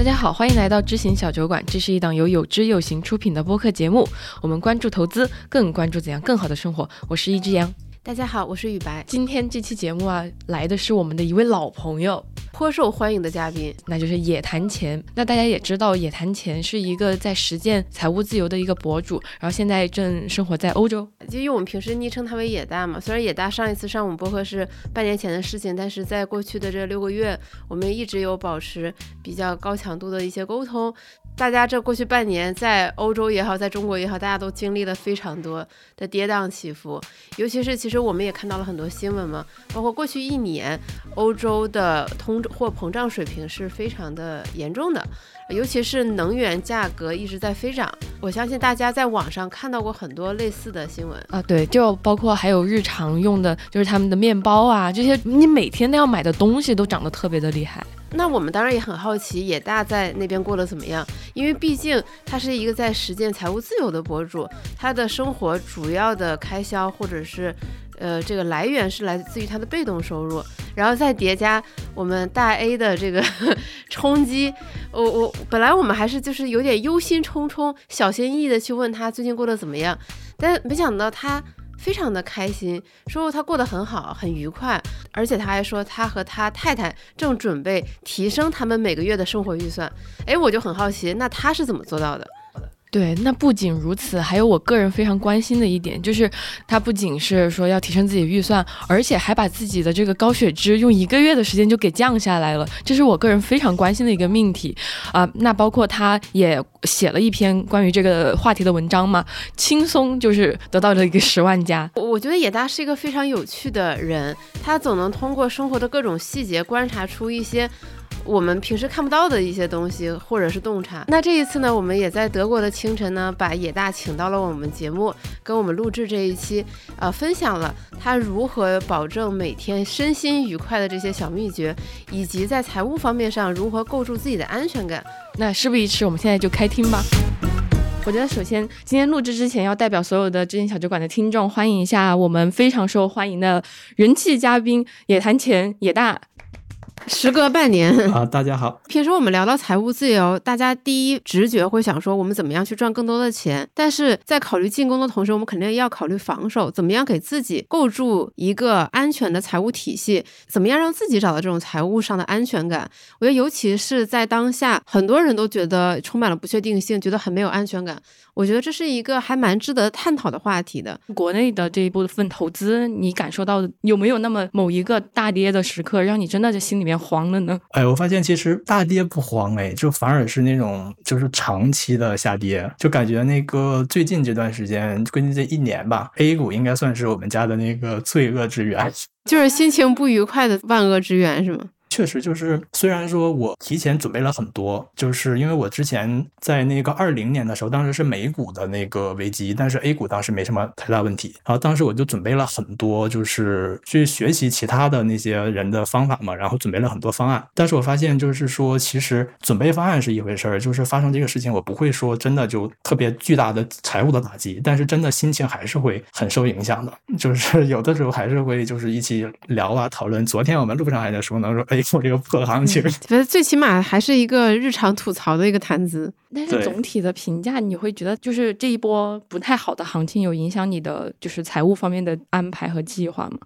[0.00, 4.08] 大家好，欢迎来到知行小酒馆，这是一档由有知有行出品的播客节目。
[4.40, 6.88] 我们关注投资，更关注怎样更好的生活。
[7.06, 7.70] 我是一只羊。
[8.02, 9.04] 大家好，我是雨白。
[9.06, 12.24] 今天这期节目啊，来的是我们的一位老朋友，
[12.60, 15.02] 颇受欢迎的嘉宾，那就是野谈钱。
[15.14, 21.08] 那大家也知道，野谈钱是一个在实践财务自由的一个博主，然后现在正生活在欧洲。
[21.26, 27.34] 就因为我们平时昵称他为野大嘛，虽然野大上一次上我们播客是半年前的事情，但是在过去的这六个月，
[27.66, 28.92] 我们一直有保持
[29.22, 30.94] 比较高强度的一些沟通。
[31.40, 37.00] 大家这过去半年，在欧洲也好，在中国也好，大家都经历了非常多的跌宕起伏。
[37.38, 40.78] 尤其是，其实我们也看到了很多新闻嘛，包括过去一年，
[41.14, 45.02] 欧洲的通货膨胀水平是非常的严重的，
[45.50, 47.92] 尤其是能源价格一直在飞涨。
[48.20, 57.84] 我相信大家在网上看到过很多类似的新闻啊，对，就包括还有日常用的，就是他们的面包啊，这些你每天都要买的东西都涨得特别的厉害。
[58.12, 61.06] 那我们当然也很好奇，野大在那边过得怎么样？
[61.32, 67.54] 因为毕竟他是一个在实践财务自由的博主，他的生活主要的开销或者是，
[68.00, 70.42] 呃，这个来源是来自于他的被动收入，
[70.74, 71.62] 然后再叠加
[71.94, 73.22] 我们大 A 的这个
[73.88, 74.52] 冲击，
[74.90, 79.96] 我我本来我们还是就是有点忧心忡忡、小心翼翼的去问他最近过得怎么样，
[80.36, 81.40] 但没想到他。
[81.80, 84.78] 非常的开心，说他过得很好，很愉快，
[85.12, 89.90] 而且他还说他和他太太正准备提升他们每个月的生活预算。
[90.26, 92.28] 哎，我就很好奇，那他是怎么做到的？
[92.90, 96.28] 对，那不仅如此，还有我个人非常关心的一点，就是
[96.66, 104.76] 他不仅是说要提升自己预算，而且还把自己的这个高血脂用一个月的时间就给降下来了，这是我个人非常关心的一个命题
[105.12, 105.30] 啊。
[105.34, 109.24] 那包括他也写了一篇关于这个话题的文章嘛，
[109.56, 111.88] 轻松就是得到了一个十万加。
[111.94, 117.70] 我我觉得野大是一个非常有趣的人，他总能通过生活的各种细节观察出一些。
[118.24, 121.04] 我们平时看不到的一些东西，或者是洞察。
[121.08, 126.64] 那这一次呢，我们也在德国的清晨呢，把野大请到了我们节目，跟我们录制这一期，
[126.98, 131.74] 呃，分享了他如何保证每天身心愉快的这些小秘诀，
[132.12, 135.02] 以及在财务方面上如何构筑自己的安全感。
[135.38, 137.02] 那事不宜迟，我们现在就开听吧。
[138.06, 143.62] 我觉得首先今天录制之前要代表所有的知行小酒馆的听众，欢迎一下我们非常受欢迎的
[143.94, 146.18] 人气嘉宾野谈钱野大。
[147.06, 148.80] 时隔半年啊，大家好。
[148.86, 153.68] 平时我们聊到财务自由，大家第一直觉会想说我们怎么样去赚更多的钱。
[153.74, 160.24] 但是在考虑进攻的同时，我们肯定要考虑防守，怎么样给自己构筑一个安全的财务体系？
[160.46, 162.88] 怎么样让自己找到这种财务上的安全感？
[163.18, 168.00] 我觉得尤其是在当下，很多人都觉得充满了不确定性，觉得很没有安全感。
[168.40, 170.98] 我觉得这是一个还蛮值得探讨的话题的。
[171.14, 177.60] 国内的这一部分投资，你感受到有没有那么某一个大跌的时刻，让你真的就心里面慌了呢？
[177.72, 188.90] 哎，我发现其实大跌不慌，哎，就反而是那种就是长期的下跌，就感觉那个最近这段时间，最近这一年吧，A 股应该算是我们家的那个罪恶之源，
[189.26, 191.66] 就是心情不愉快的万恶之源，是吗？
[191.90, 201.34] 确实，就是虽然说我提前准备了很多，就是因为我之前在那个二零年的时候，当时是美股的那个危机，但是 A 股当时没什么太大问题。
[201.44, 207.44] 然后当时我就准备了很多，就是去学习其他的那些人的方法嘛，然后准备了很多方案。
[207.54, 216.92] 但是我发现，就是说，其实准备方案是一回事儿，就是发生这个事情，我不会说真的就特别巨大的财务的打击，但是真的心情还是会很受影响的。
[217.18, 220.24] 就是 有的时候还是会就是一起聊啊讨论。
[220.24, 221.79] 昨天我们路上还在说呢，说哎。
[221.92, 226.12] 我这个破行情， 觉得最起码还是一个日常吐槽的一个谈资。
[226.34, 233.38] 但是总体的评价，你会觉得就是这一波不太好的行情，有影响你的就是财务方面的安排和计划吗？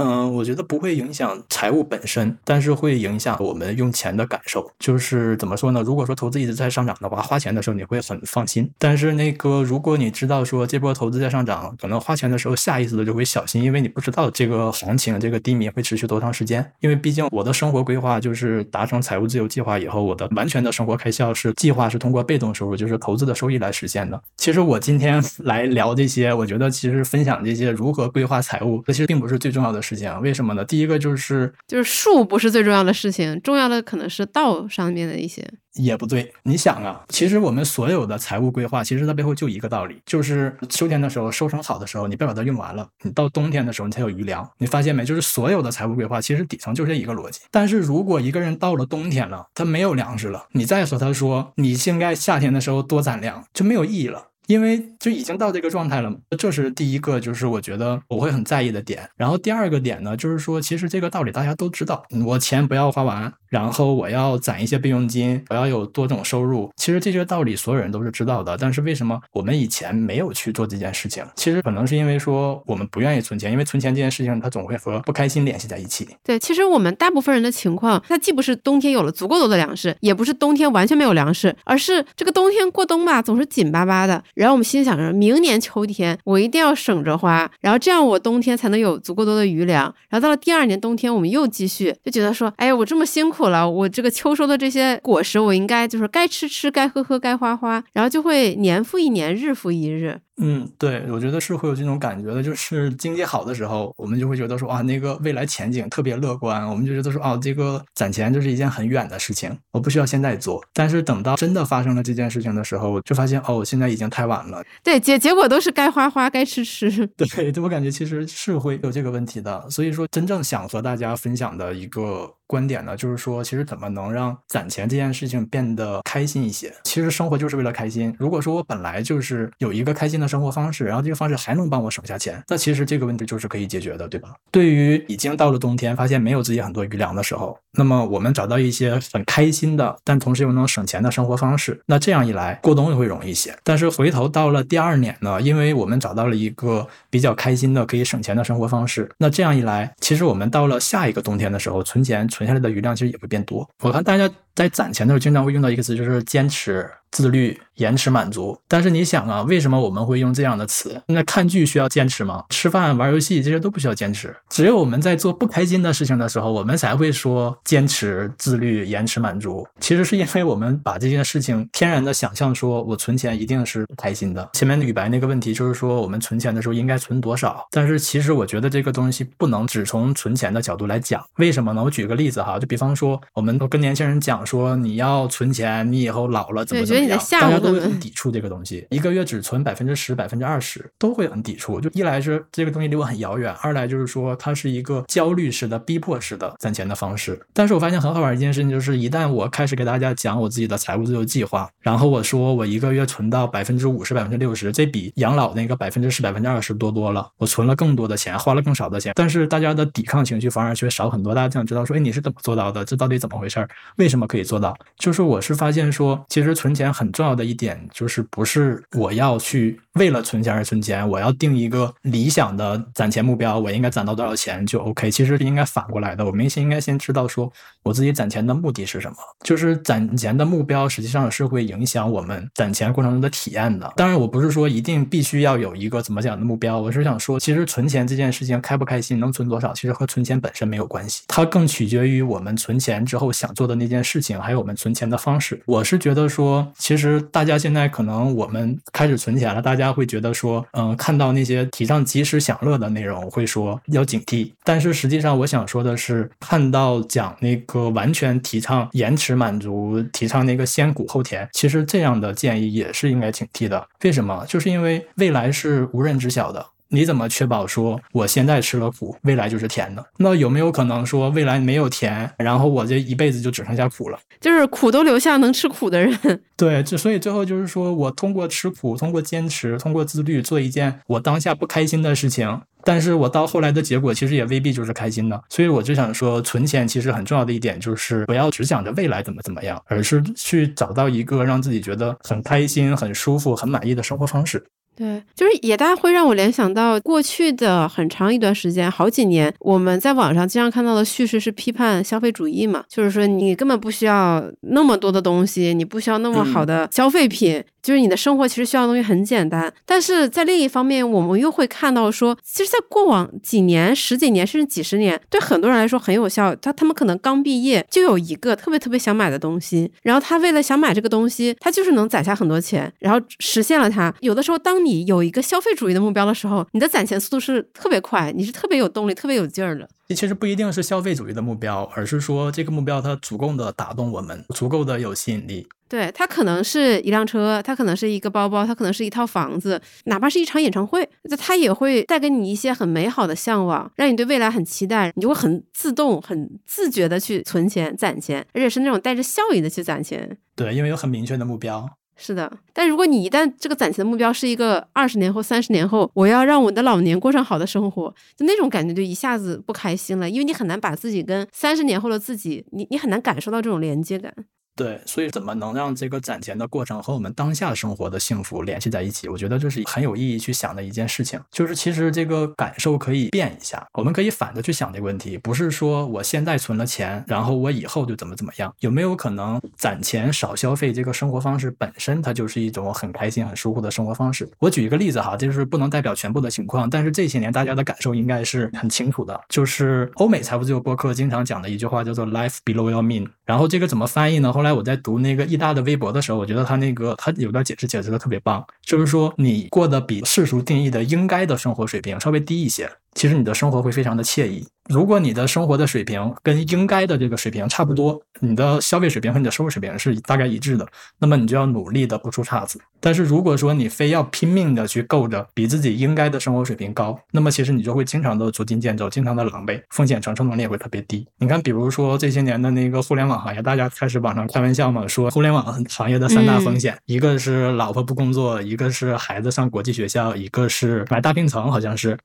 [0.00, 4.70] 嗯，我觉得不会影响财务本身，但是会影响我们用钱的感受。
[4.78, 5.82] 就是怎么说呢？
[5.82, 8.70] 如果说投资一直在上涨的话，花钱的时候你会很放心。
[8.78, 16.64] 但是那个，如果你知道说这波投资在上涨，可能花钱的时候下意识的就会小心，因为你不知道这个行情、这个低迷会持续多长时间。
[16.78, 24.22] 因为毕竟我的生活规划就是达成财务自由计划以后，我的完全的生活开销是计划是通过被动收入，就是投资的收益来实现的。
[24.36, 29.82] 其实我今天 来聊这些，我觉得其实分享这些如何规划财务，这其实并不是最重要的。
[29.87, 30.64] 事情为什么呢？
[30.64, 35.46] 第一个就是就是数不是最重要的事情，重要的可能是道上面的一些。
[35.74, 44.48] 也不对，你想啊，其实我们所有的财务规划，其实它背后就一个道理，就是秋天的时候收成好的时候，你别把它用完了，你到冬天的时候你才有余粮。
[44.58, 45.04] 你发现没？
[45.04, 47.40] 就是所有的财务规划，其实底层就这一个逻辑。
[47.52, 54.30] 但是如果一个人到了冬天了，他没有粮食了，你再说他说你应该夏天的时候多攒粮，就没有意义了。
[54.48, 56.10] 因为就已经到这个状态了。
[56.38, 59.08] 这是第一个，就是我觉得我会很在意的点。
[59.14, 66.72] 然后第二个点呢，就是说，其实这个道理大家都知道，我钱不要花完，然后我要攒一些备用金，我要有多种收入。
[66.76, 71.22] 其实这些道理所有人都是知道的，但是为什么我们以前没有去做这件事情？
[71.36, 76.08] 其实可能是因为说我们不愿意存钱，因为存钱这件事情它总会和不开心联系在一起。
[76.24, 84.24] 对，其实我们大部分人的情况，它既不是冬天有了足够多的粮食，也不是冬天完全没有粮食，而是这个冬天过冬吧，总是紧巴巴的。
[84.38, 89.92] 然后我们心想着，明年秋天我一定要省着花，然后这样我冬天才能有足够多的余粮。
[90.08, 100.20] 然后到了第二年冬天，我们又继续就觉得说，哎呀，我这么辛苦了，我这个秋收的这些果实，我应该就是该吃吃，该喝喝，该花花，然后就会年复一年，日复一日。
[100.40, 110.64] 嗯，对，我觉得是会有这种感觉的，就是经济好的时候，我们就会觉得说啊，那个未来前景特别乐观，我们就觉得说啊，这个攒钱就是一件很远的事情，我不需要现在做。
[110.72, 114.62] 但是等到真的发生了这件事情的时候，就发现哦，现在已经太晚了。
[114.84, 116.88] 对，结结果都是该花花，该吃吃。
[117.18, 119.68] 对，我感觉其实是会有这个问题的。
[119.68, 122.37] 所以说，真正想和大家分享的一个。
[122.48, 126.72] 观点呢，就是说，其实怎么能让攒钱这件事情变得开心一些？
[126.82, 128.12] 其实生活就是为了开心。
[128.18, 134.34] 如果说我本来就是有一个开心的生活方式，然后这个方式还能帮我省下钱，那其实这个问题就是可以解决的，对吧？
[134.50, 143.54] 对于已经到了冬天，发现没有自己很多余粮的时候，那么我们找到一些很开心的，但同时又能省钱的生活方式，那这样一来过冬也会容易一些。
[143.62, 153.68] 但是回头到了第二年呢，因为我们找到了一个比较开心的可以省钱的生活方式，那这样一来，其实我们到了下一个冬天的时候，存钱存下来的余量其实也会变多。
[153.82, 156.88] 我看大家在攒钱的时候，经常会用到一个词，就是坚持。
[157.10, 161.00] 自律、延迟满足，但是你想啊，为什么我们会用这样的词？
[161.06, 162.44] 那看剧需要坚持吗？
[162.50, 164.34] 吃饭、玩游戏这些都不需要坚持。
[164.48, 169.66] 只有我们在做不开心的事情的时候，我们才会说坚持、自律、延迟满足。
[169.80, 174.48] 其实是因为我们把这件事情天然的想象说，我存钱一定是不开心的。
[174.52, 177.66] 前面李白那个问题就是说，我们存钱的时候应该存多少？
[177.70, 181.24] 但是其实我觉得这个东西不能只从存钱的角度来讲。
[181.36, 181.82] 为什么呢？
[181.84, 186.98] 我举个例子哈，就比方说，我们都跟年轻人讲说，你要存钱，你以后老了怎么怎么。
[187.30, 191.80] 大家都会很抵触这个东西，一个月只存百分之十、百分之二十，都会很抵触。
[191.80, 197.40] 就一来是这个东西离我很遥远，二来就是说它是一个焦虑式的、逼迫式的攒钱的方式。
[197.52, 207.30] 但是我发现很好玩一件事情，就是一旦我开始给大家讲我自己的财务自由计划，然后我说我一个月存到百分之五十、百分之六十，这比养老那个百分之十、百分之二十多多了。
[207.38, 211.34] 我存了更多的钱，花了更少的钱，但是大家的抵抗情绪反而却少很多。
[211.34, 212.84] 大家想知道说，哎，你是怎么做到的？
[212.84, 213.66] 这到底怎么回事？
[213.96, 214.76] 为什么可以做到？
[214.96, 218.24] 就是我是发现说，其实存钱很重要的一点就是。
[218.38, 221.06] 不是我要去为了存钱而存钱？
[221.06, 225.10] 我要定一个理想的攒钱目标，我应该攒到多少钱就 OK？
[225.10, 227.52] 其实应该反过来的，我们先应该先知道说
[227.82, 229.16] 我自己攒钱的目的是什么。
[229.44, 233.92] 就是攒钱的目标实际上是会影响我们攒钱过程中的体验的。
[233.96, 245.60] 当然，我不是说一定必须要有一个怎么讲的目标，我是想说，其实存钱这件事情开不开心，能存多少，其实和存钱本身没有关系，它更取决于我们存钱之后想做的那件事情，还有我们存钱的方式。
[245.66, 247.88] 我是觉得说，其实大家现在。
[247.88, 254.52] 可能我们开始存钱了，大家他会觉得说，嗯，看到那些提倡及时享乐的内容，会说要警惕。
[254.62, 263.88] 但是实际上，我想说的是，看到讲那个完全提倡延迟满足，提倡那个先苦后甜，其实这样的建议也是应该警惕的。
[264.02, 264.44] 为什么？
[264.46, 266.66] 就是因为未来是无人知晓的。
[266.90, 270.04] 你怎么确保说我现在吃了苦，未来就是甜的？
[270.16, 274.18] 那有没有可能说未来没有甜，然后我这一辈子就只剩下苦了？
[274.40, 276.18] 就是苦都留下能吃苦的人。
[276.56, 285.40] 对，就所以最后就是说我通过吃苦，通过坚持，通过自律，做一件我当下不开心的事情，但是我到后来的结果其实也未必就是开心的。
[285.48, 294.64] 所以我就想说，存钱其实很重要的一点就是不要只想着未来怎么怎么样，而是去找到一个让自己觉得很开心、很舒服、很满意的生活方式。
[294.98, 307.62] 对，就是也大家会让我联想到过去的很长一段时间，好几年，我们在网上经常看到的叙事是批判消费主义嘛，就是说你根本不需要那么多的东西，你不需要那么好的消费品。
[307.80, 316.54] 就是你的生活其实需要的东西很简单，但是在另一方面，我们又会看到说，其实，在过往几年、十几年甚至几十年，对很多人来说很有效。
[316.56, 324.12] 他他们可能刚毕业就有一个特别特别想买的东西，然后他为了想买这个东西，他就是能攒下很多钱，然后实现了它。
[324.20, 329.88] 有的时候，当你有一个消费主义的目标的时候，你的攒钱速度是特别快，你是特别有动力、特别有劲儿的。
[330.14, 335.66] 其实不一定是消费主义的目标，而是说这个目标它足够的打动我们，足够的有吸引力。
[335.86, 350.38] 对，它可能是一辆车，它可能是一个包包，它可能是一套房子，哪怕是一场演唱会，那它也会带给你一些很美好的向往，让你对未来很期待，你就会很自动、很自觉的去存钱、攒钱，而且是那种带着笑意的去攒钱。
[350.54, 351.88] 对，因为有很明确的目标。
[352.20, 364.34] 是的，但如果你一旦这个攒钱的目标是一个二十年后、三十年后，我要让我的老年过上好的生活，就那种感觉就一下子不开心了，因为你很难把自己跟三十年后的自己，你你很难感受到这种连接感。
[364.78, 369.28] 对，所以怎么能让这个攒钱的过程和我们当下生活的幸福联系在一起？
[369.28, 371.40] 我觉得这是很有意义去想的一件事情。
[371.50, 378.72] 就是其实这个感受可以变一下，我们可以反着去想这个问题，不是说我现在存了钱，然后我以后就怎么怎么样。
[378.78, 384.48] 有没有可能攒钱少消费这个生活方式本身它就是一种很开心、很舒服的生活方式？
[384.60, 389.40] 我举一个例子哈，就是不能代表全部的情况，但是这些年大家的感受应该是很清楚的。
[389.48, 394.52] 就是欧美财富自由播客经常讲的一句话叫做 “life below your mean”，然后这个怎么翻译呢？
[394.52, 395.48] 后来我在读那个。
[395.48, 402.90] 易大的微博的时候，我觉得他那个他有段解释解释的特别棒，就是说你过得比世俗定义的应该的生活水平稍微低一些。
[403.18, 404.64] 其实你的生活会非常的惬意。
[404.88, 410.86] 如果你的生活的水平跟应该的这个水平差不多，你的消费水平和你的收入水平是大概一致的，
[411.18, 412.80] 那么你就要努力的不出岔子。
[413.00, 421.26] 但是如果说你非要拼命的去够着比自己应该的生活水平高，那么其实你就会经常的捉襟见肘，经常的狼狈，风险承受能力也会特别低。
[421.38, 432.16] 你看，比如说这些年的那个互联网行业，大家开始网上开玩笑嘛，说互联网行业的三大风险，一个是老婆不工作，一个是孩子上国际学校，一个是买大平层，好像是。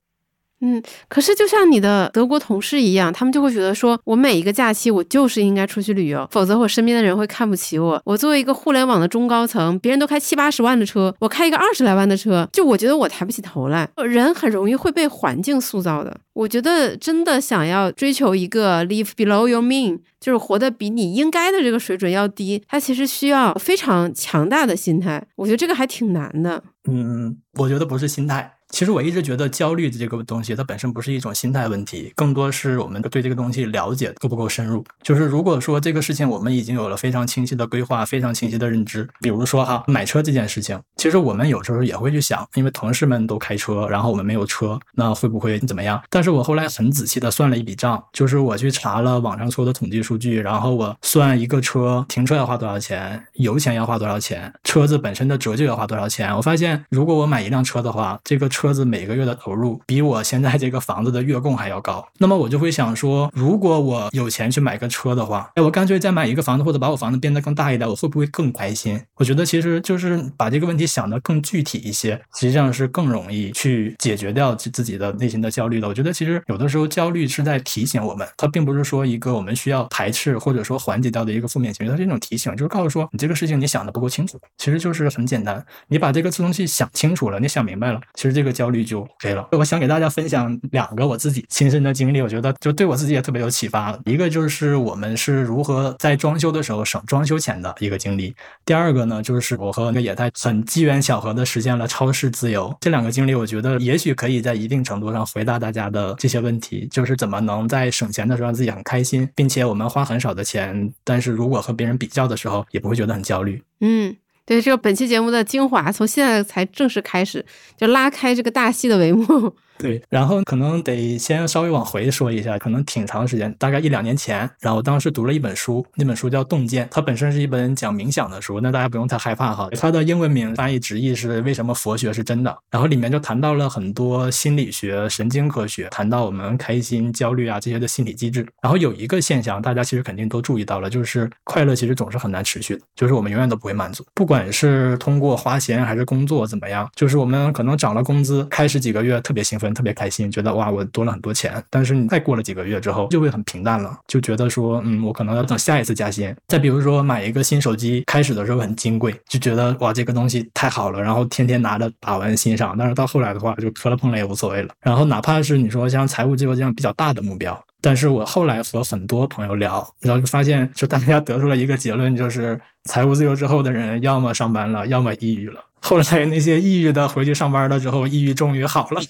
[0.65, 8.01] 嗯，可是就像你的德国同事一样，他们就会觉得说，我每一个假期我就是应该出去旅游，否则我身边的人会看不起我。
[8.05, 13.89] 我作为一个互联网的中高层，别人都开七八十万的车，我开一个二十来万的车，就我觉得我抬不起头来。
[13.97, 16.17] 人很容易会被环境塑造的。
[16.31, 25.21] 我觉得真的想要追求一个 live below your mean，就是活得比你应该的这个水准要低，它其实需要非常强大的心态。
[25.35, 26.63] 我觉得这个还挺难的。
[26.89, 28.53] 嗯，我觉得不是心态。
[28.73, 34.83] 其实我一直觉得焦虑的这个东西，它本身不是一种心态问题，更多是我们对这个东西了解够不够深入。
[35.03, 46.01] 就是如果说这个事情我们已经有了非常清晰的规划、非常清晰的认知，比如说哈买车这件事情，其实我们有时候也会去想，因为同事们都开车，然后我们没有车，那会不会怎么样？
[46.09, 56.33] 但是我后来很仔细的算了一笔账，就是我去查了网上说的统计数据，然后我算一个车停车要花多少钱，油钱要花多少钱，车子本身的折旧要花多少钱。
[56.33, 68.97] 我发现，如果我买一辆车的话，这个车子每个月的投入比我现在这个房子的月供还要高，那么我就会想说，如果我有钱去买个车的话，哎，我干脆再买一个房子，或者把我房子变得更大一点，我会不会更开心？
[69.17, 75.87] 我觉得其实就是把这个问题想得更具体一些，实际上是更容易去解决掉自自己的内心的焦虑的。
[75.87, 84.39] 我觉得其实有的时候焦虑是在提醒我们，它并不是说一个我们需要排斥或者说缓解掉的一个负面情绪，它是一种提醒，就是告诉说你这个事情你想的不够清楚。
[84.59, 89.47] 其实就是很简单，你把这个东西想清楚了，你想明白了，其实这个焦虑就 OK 了。
[89.51, 93.97] 我想给大家分享两个我自己亲身的经历，我觉得就对我自己也特别有启发。
[94.05, 98.35] 一个就是我们是如何在装修的时候省装修钱的一个经历。
[98.65, 102.75] 第二个呢，就是我和那个野太很机缘巧合的实现了超市自由。
[102.81, 113.63] 这两个经历，我觉得也许可以在一定程度上回答大家的这些问题，就是怎么能在省钱的时候让自己很开心，并且我们花很少的钱，但是如果和别人比较的时候，也不会觉得很焦虑。
[113.79, 114.13] 嗯。
[114.45, 117.45] 对，这个本期节目的精华，从现在才正式开始，
[117.77, 119.55] 就拉开这个大戏的帷幕。
[119.77, 129.69] 对，然后可能得先稍微往回说一下，可能挺长时间，大概一两年前，然后当时读了一本书，那本书叫《洞见》，它本身是一本讲冥想的书，那大家不用太害怕哈。
[129.77, 138.45] 它的英文名翻译直译是“为什么佛学是真的”，然后里面就谈到了很多心理学、神经科学，谈到我们开心、焦虑啊这些的心理机制。
[138.61, 150.51] 然后有一个现象，大家其实肯定都注意到了，就是快乐其实总是很难持续的，就是我们永远都不会满足，不管是通过花钱还是工作怎么样，就是我们可能涨了工资，开始几个月特别兴奋、特别开心，觉得。
[150.55, 156.35] 哇，我多了很多钱，但是你再过了几个月之后，就会很平淡了，就觉得说，嗯，我可能要等下一次加薪。
[156.47, 162.75] 再比如说买一个新手机，开始的时候很金贵，就觉得哇，这个东西太好了，然后天天拿着把玩欣赏。
[162.77, 164.73] 但是到后来的话，就磕了碰了也无所谓了。
[164.81, 175.59] 然后哪怕是你说像财务自由这样比较大的目标，但是我后来和很多朋友聊，然后就发现，就大家得出了一个结论，就是财务自由之后的人，要么上班了，要么抑郁了。
[175.81, 179.01] 后来那些抑郁的回去上班了之后，抑郁终于好了。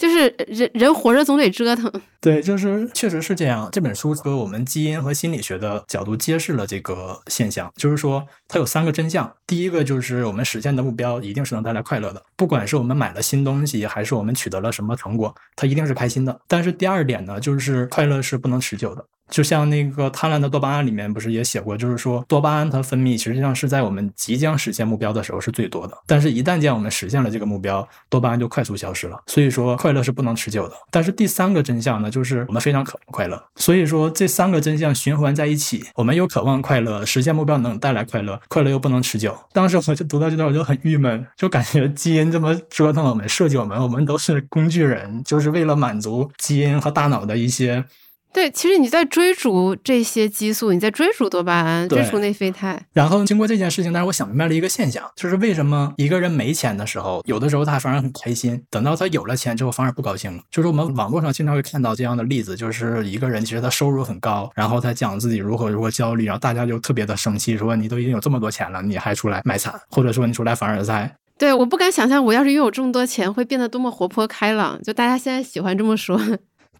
[0.00, 1.92] 就是人人活着总得折腾，
[2.22, 3.68] 对，就是确实是这样。
[3.70, 9.30] 这本书和我们基因和心理学的角度揭示了这个现象，就是说它有三个真相。
[9.46, 16.40] 第一个就是我们实现的目标一定是能带来快乐的，不管是我们买了新东西，还是我们取得了什么成果，它一定是开心的。
[16.48, 19.04] 但是第二点呢，就是快乐是不能持久的。
[19.30, 29.16] 就像那个《贪婪的多巴胺》里面不是也写过，就是说多巴胺它分泌实际上是在我们即将实现目标的时候是最多的，但是一旦见我们实现了这个目标，多巴胺就快速消失了。
[29.26, 30.74] 所以说快乐是不能持久的。
[30.90, 33.42] 但是第三个真相呢，就是我们非常渴望快乐。
[33.56, 39.36] 所以说这三个真相循环在一起，我们又渴望快乐，实现目标能带来快乐，快乐又不能持久。
[39.52, 47.84] 当时我就读到这段，我就很郁闷，就感觉基因这么折腾我们，设计我们，我们都是工具人，就是为了满足基因和大脑的一些。
[48.32, 52.80] 对，其实你在追逐这些激素，你在追逐多巴胺，追逐内啡肽。
[52.92, 60.42] 然后经过这件事情，但是我想明白了一个现象，就是为什么一个人没钱的时候，有的时候他反而很开心，等到他有了钱之后，反而不高兴了。
[60.50, 71.16] 就是我们网络上经常会看到这样的例子，就是一个人其实他收入很高，然后他讲自己如何如何焦虑，然后大家就特别的生气，说你都已经有这么多钱了，你还出来卖惨，或者说你出来凡尔赛。
[71.36, 74.80] 对，我不敢想象，我要是拥有这么多钱，会变得多么活泼开朗。
[74.82, 76.20] 就大家现在喜欢这么说。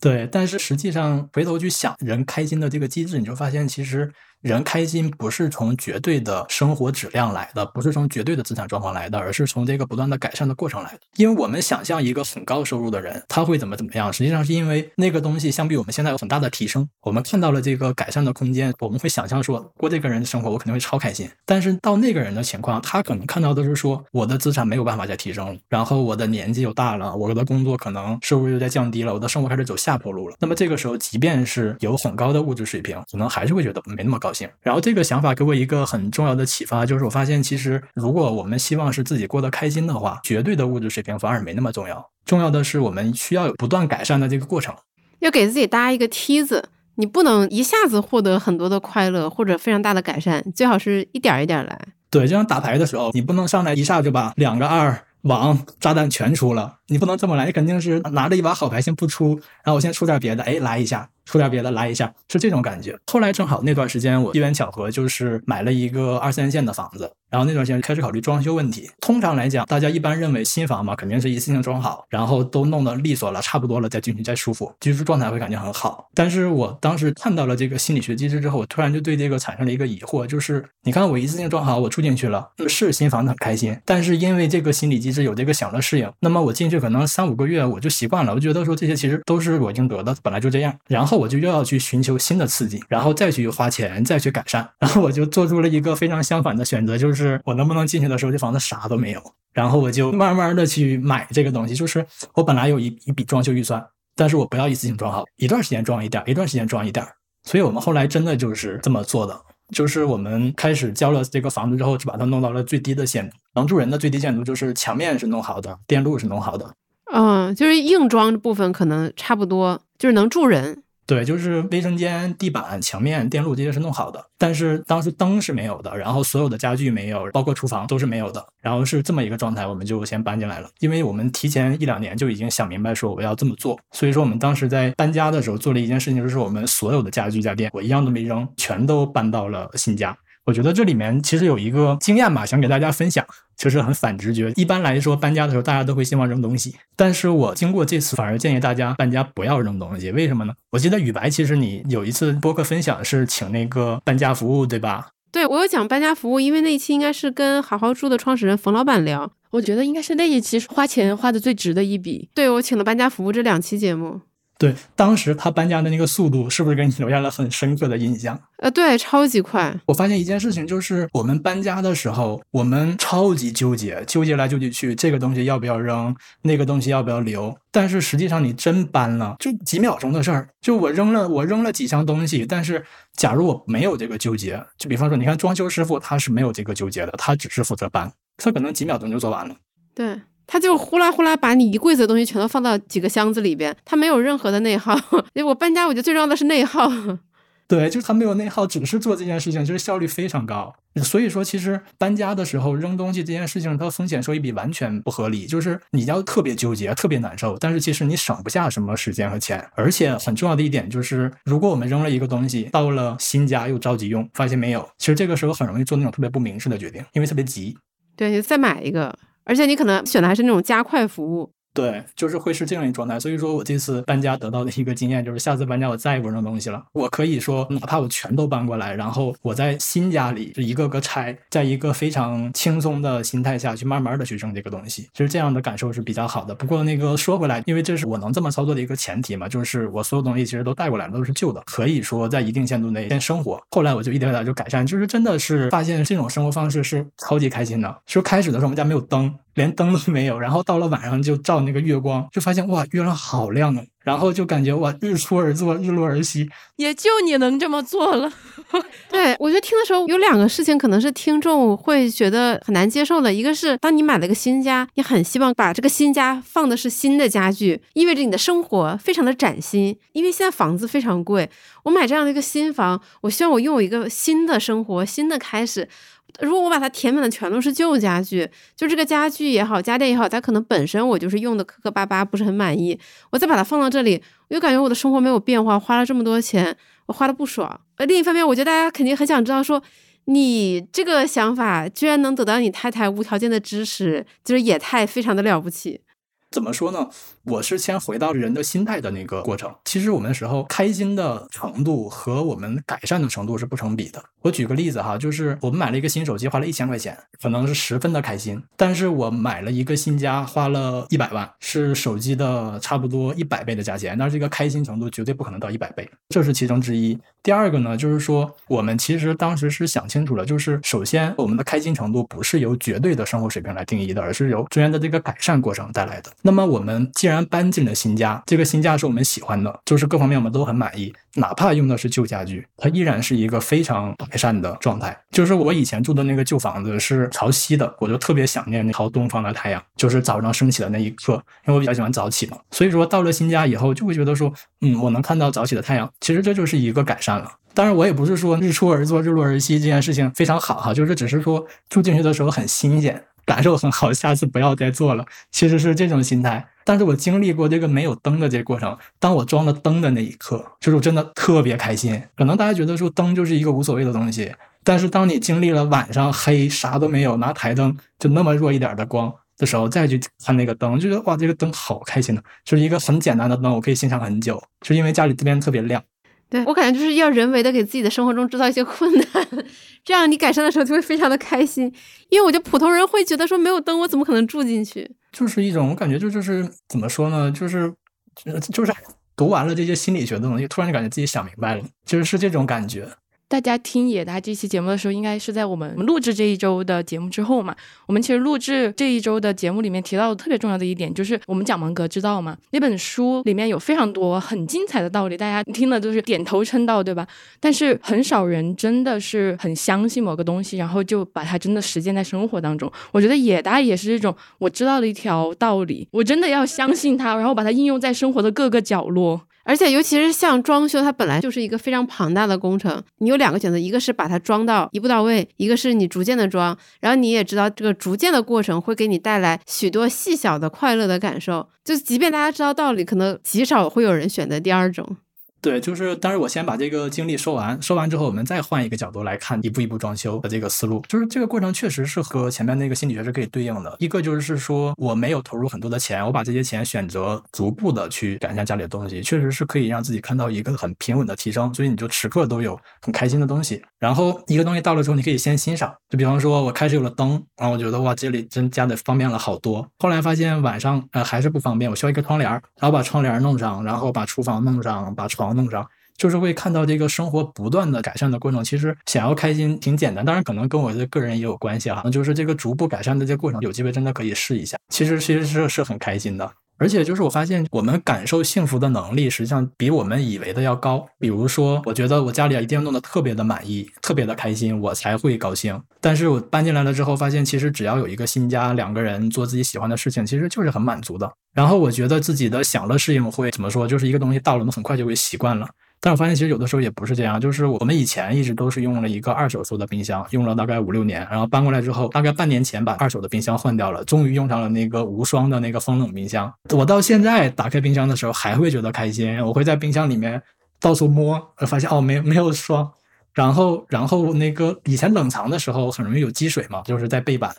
[0.01, 4.11] 对，但是实际上回头去想人开心的这个机制，你就发现其实。
[4.41, 11.01] 人开心不是从绝对的生活质量来的，不是从绝对的资产状况来的，而是从这个不断的改善的过程来的。
[11.17, 21.29] 因为我们想象一个很高收入的人，他会怎么怎么样，实际上是因为那个东西相比我们现在有很大的提升，我们看到了这个改善的空间，我们会想象说过这个人的生活，我肯定会超开心。
[21.45, 30.37] 但是到那个人的情况，他可能看到的是说我的资产没有办法再提升了，然后我的年纪又大了，我的工作可能收入又在降低了，我的生活开始走下坡路了。
[30.41, 34.49] 那么这个时候，即便是有很高的物质水平，可能还是会觉得没那么高兴。
[34.63, 35.01] 然后这个。
[35.11, 42.11] 想法给我一个很重要的启发，就是我发现，其实如果我们希望是自己过得开心的话，绝对的物质水平反而没那么重要。
[42.25, 44.73] 重要的是，我们需要有不断改善的这个过程。
[45.19, 51.81] 要给自己搭一个梯子，你不能一下子获得很多的快乐或者非常大的改善，最好是一点一点来。
[52.09, 59.35] 对，就像打牌的时候，你不能上来一下就把两个二王炸弹全出了，你不能这么来，你肯定是拿着一把好牌先不出，
[59.65, 61.09] 然后我先出点别的，哎，来一下。
[61.31, 62.99] 出点别的来一下，是这种感觉。
[63.07, 68.91] 后来正好那段时间，我机缘巧合就是买了一个二三线的房子，然后那段时间开始考虑装修问题。
[69.01, 76.09] 通常来讲，大家一般认为新房嘛，肯定是一次性装好，然后都弄得利索了，差不多了再进去再舒服，居住状态会感觉很好。
[76.13, 92.01] 但是我当时看到了这个心理学机制之后，我突然就对这个产生了一个疑惑，就是你看我一次性装好，我住进去了，是新房子很开心，但是因为这个心理机制有这个享乐适应，那么我进去可能三五个月我就习惯了，我觉得说这些其实都是我应得的，本来就这样，然后我就又要去寻。
[92.01, 101.75] 求新的刺激，然后再去花钱，再去改善， 然后我就做出了一个非常相反的选择，就是是我能不能进去的时候，这房子啥都没有，然后我就慢慢的去买这个东西。
[101.75, 102.05] 就是
[102.35, 103.85] 我本来有一一笔装修预算，
[104.17, 107.07] 但是我不要一次性装好，一段时间装一点，一段时间装一点。
[107.45, 109.41] 所以我们后来真的就是这么做的，
[109.75, 116.75] 就是我们开始交了这个房子之后，就把它弄到了最低的限度，能住人的最低限度就是墙面是弄好的，电路是弄好的，
[117.13, 120.83] 嗯，就是硬装部分可能差不多，就是能住人。
[121.11, 130.71] 对，就是卫生间、地板、墙面、电路这些是弄好的，但是当时灯是没有的，然后所有的家具没有，包括厨房都是没有的，然后是这么一个状态，我们就先搬进来了。
[130.79, 140.17] 因为我们提前一两年就已经想明白说我要这么做，所以说我们当时在搬家的时候做了一件事情，就是我们所有的家具家电我一样都没扔，全都搬到了新家。
[140.51, 143.25] 我觉得这里面其实有一个经验吧，想给大家分享，
[143.57, 144.53] 就是很反直觉。
[144.57, 150.11] 一般来说，搬家的时候大家都会希望扔东西，但是我经过这次，反而建议大家搬家不要扔东西。
[150.11, 150.53] 为什么呢？
[150.73, 155.11] 我记得雨白，其实你有一次播客分享是请那个搬家服务，对吧？
[155.31, 162.29] 对，我有讲搬家服务，因为那一期应该是跟好好住的创始人冯老板聊，我觉得应该是那一期花钱花的最值的一笔。
[162.35, 164.23] 对我请了搬家服务这两期节目。
[164.61, 168.39] 对，当时他搬家的那个速度，是不是给你留下了很深刻的印象？
[168.59, 169.75] 呃，对，超级快。
[169.87, 177.57] 我发现一件事情，就是我们搬家的时候，我们超级纠结，纠结来纠结去，这个东西要不要扔，那个东西要不要留。
[177.73, 180.51] 但是实际上，你真搬了，就几秒钟的事儿。
[180.61, 182.45] 就我扔了，我扔了几箱东西。
[182.45, 182.85] 但是，
[183.17, 189.57] 假如我没有这个纠结，就比方说，你看装修师傅，他是没有这个纠结的，他只是负责搬，他可能几秒钟就做完了。
[189.95, 190.21] 对。
[190.53, 194.97] 他就呼啦呼啦把你一柜子的东西全都放到几个箱子里边，他没有任何的内耗。
[195.35, 196.91] 因为我搬家，我觉得最重要的是内耗。
[197.69, 200.75] 对，就是他没有内耗，只是做这件事情，就是效率非常高。
[201.05, 205.47] 所以说，其实搬家的时候扔东西这件事情，它风险收益比完全不合理。
[205.47, 209.65] 就是你要特别纠结，特别难受，但是其实你省不下什么时间和钱。
[209.77, 217.79] 而且很重要的一点就是，如果我们扔了一个东西，到了新家又着急用，发现没有，其实这个时候很容易做那种特别不明智的决定，因为特别急。
[218.17, 219.17] 对，再买一个。
[219.51, 223.19] 而且你可能选的还是那种加快服务，对，就是会是这样一状态。
[223.19, 226.85] 所以说我这次搬家得到的一个经验就是，下次搬家我再也不扔东西了。
[226.93, 236.55] 我可以说，哪怕我全都搬过来，然后我在新家里就一个个拆，在一个非常轻松的心态下去慢慢的去扔这个东西，其实这样的感受是比较好的。
[236.55, 243.63] 不过那个说回来，因为这是我能这么操作的一个前提嘛，就是我所有东西其实都带过来了，都是旧的，可以说在一定限度内先生活。
[243.71, 247.97] 后来我就一点点就改善，就是真的是发现这种生活方式是超级开心的。
[248.07, 249.33] 就开始的时候我们家没有灯。
[249.55, 253.83] 连灯都没有，然后到了晚上就照那个月光，就发现哇，月亮好亮啊！
[254.03, 258.33] 然后就感觉哇，日出而作，日落而息，也就你能这么做了。
[259.11, 263.31] 对我觉得听的时候有两个事情，可能是听众会觉得很难接受的。
[263.33, 269.99] 一个是当你买了个新家，你很希望把这个新家放的是新的家具，意味着你的生活非常的崭新。
[270.13, 271.51] 因为现在房子非常贵，
[271.85, 275.89] 我买这样的一个新房，我希望我拥有一个新的生活，新的开始。
[276.41, 282.99] 如果我把它填满的全都是旧家具，就这个家具也好，家电也好，它可能本身我就是用的磕磕巴巴，不是很满意。
[283.31, 287.81] 我再把它放到这里，我就感觉我的生活没有变化，花了这么多钱，我花的不爽。
[287.97, 289.83] 呃，另一方面，我觉得大家肯定很想知道，说
[290.27, 296.01] 你这个想法居然能得到你太太无条件的支持，就是也太非常的了不起。
[296.51, 297.09] 怎么说呢？
[297.45, 299.75] 我是先回到人的心态的那个过程。
[299.85, 304.23] 其实我们时候开心的程度和我们改善的程度是不成比的。
[304.43, 308.63] 我举个例子哈，就是我们买了一个新手机，花了一千块钱，可能是十分的开心。
[308.77, 317.19] 但是我买了一个新家，花了一百万，是手机的差不多一百倍的价钱，那这个开心程度绝对不可能到一百倍，这是其中之一。
[317.43, 326.31] 第二个呢，就是说我们其实当时是想清楚了，就是首先我们的开心程度不是由绝对的生活水平来定义的，而是由中间的这个改善过程带来的。
[326.41, 335.17] 那么我们既然然搬进了新家，这个新家是我们喜欢的，就是各方面我们都很满意，哪怕用的是旧家具，它依然是一个非常改善的状态。
[335.31, 341.35] 就是我以前住的那个旧房子是朝西的，我就特别想念那朝东方的太阳，就是早上升起的那一刻，
[341.67, 342.59] 因为我比较喜欢早起嘛。
[342.71, 347.51] 所以说到了新家以后，就会觉得说，嗯，我能看到早起的太阳，其实这就是一个改善了。
[347.73, 353.23] 当然，我也不是说日出而作，日落而息这件事情非常好哈，就是只是说住进去的时候很新鲜。
[353.45, 355.25] 感受很好，下次不要再做了。
[355.51, 358.97] 其实是这种心态，但是我经历过这个没有灯的这个过程。
[359.19, 362.23] 当我装了灯的那一刻，就是我真的特别开心。
[362.37, 376.03] 可能大家觉得说灯就是一个无所谓的东西，但是当你经历了晚上黑啥都没有，拿台灯就那么弱一点的光的时候，再去看那个灯，就觉得哇，这个灯好开心的，就是一个很简单的灯，我可以欣赏很久，就因为家里这边特别亮。
[376.51, 379.25] 对我感觉就是要人为的给自己的生活中制造一些困难，
[380.05, 381.85] 这样你改善的时候就会非常的开心。
[382.29, 385.09] 因为我觉得普通人会觉得说没有灯我怎么可能住进去？
[385.33, 387.51] 就是一种我感觉就就是怎么说呢？
[387.53, 387.93] 就是
[388.73, 388.93] 就是
[389.37, 393.09] 读完了这些心理学的东西，突然就感觉自己想明白了，就是是这种感觉。
[393.51, 397.75] 大家听野大这期节目的时候，应该是在我们录制这一周的节目之后嘛？
[398.07, 402.57] 我们其实录制这一周的节目里面提到的特别重要的一点，就是我们讲芒格之道嘛。
[402.71, 407.27] 那本书里面有非常多很精彩的道理，大家听了都是点头称道，对吧？
[407.59, 412.89] 但是很少人真的是很相信某个东西，然后就把它真的实践在生活当中。
[413.11, 419.41] 我觉得野大也是这种，我知道了一条道理，我真的要相信它，然后把它应用在生活的各个角落。
[419.71, 423.01] 而且，尤其是像装修，它本来就是一个非常庞大的工程。
[423.19, 426.77] 你有两个选择，一个是把它装到一步到位，一个是你逐渐的装。
[426.99, 431.69] 然后你也知道，这个逐渐的过程会给你带来许多细小的快乐的感受。
[431.85, 435.17] 就即便大家知道道理，可能极少会有人选择第二种。
[435.63, 441.05] 对，就是，但是我先把这个经历说完，说完之后，我们再换一个角度来看一步一步装修的这个思路。
[441.07, 443.95] 就是这个过程确实是和前面那个心理学是可以对应的。
[443.99, 451.73] 一个就是说，我没有投入很多的钱，我把这些钱选择逐步的去改善家里的东西，确实是可以让自己看到一个很平稳的提升。
[451.75, 453.83] 所以你就时刻都有很开心的东西。
[453.99, 455.95] 然后一个东西到了之后，你可以先欣赏。
[456.09, 459.87] 就比方说，我开始有了灯，然后我觉得哇，这里真加的方便了好多。
[459.99, 465.87] 后来发现晚上呃还是不方便，我需要一个窗帘，然后把窗帘弄上，然后把厨房弄上，把床弄上。
[466.17, 472.03] 就是会看到这个生活不断的改善的过程，其实想要开心挺简单，当然可能跟我的个人也有关系哈。
[472.11, 476.53] 就是这个逐步改善的这个过程，有机会真的可以试一下，其实其实是是很开心的。
[476.81, 481.07] 而且就是我发现，我们感受幸福的能力实际上比我们以为的要高。
[481.19, 485.79] 比如说，我觉得我家里一定要弄得特别的满意，特别的开心，我才会高兴。
[486.01, 491.31] 但是我搬进来了之后，发现其实只要有一个新家，两个人做自己喜欢的事情，其实就是很满足的。
[491.53, 495.69] 然后我觉得自己的享乐适应会怎么说，就是一个东西到了，我们很快就会习惯了。
[496.03, 506.51] 但我发现，其实有的时候也不是这样，就是我们以前一直都是用了一个二手做的冰箱，用了大概五六年，然后搬过来之后，大概半年前把二手的冰箱换掉了，终于用上了那个无霜的那个风冷冰箱。
[506.71, 510.43] 我到现在打开冰箱的时候还会觉得开心，我会在冰箱里面
[510.81, 512.91] 到处摸，发现哦没没有霜，
[513.35, 517.55] 然后然后那个以前冷藏的时候很容易有积水嘛，就是在背板，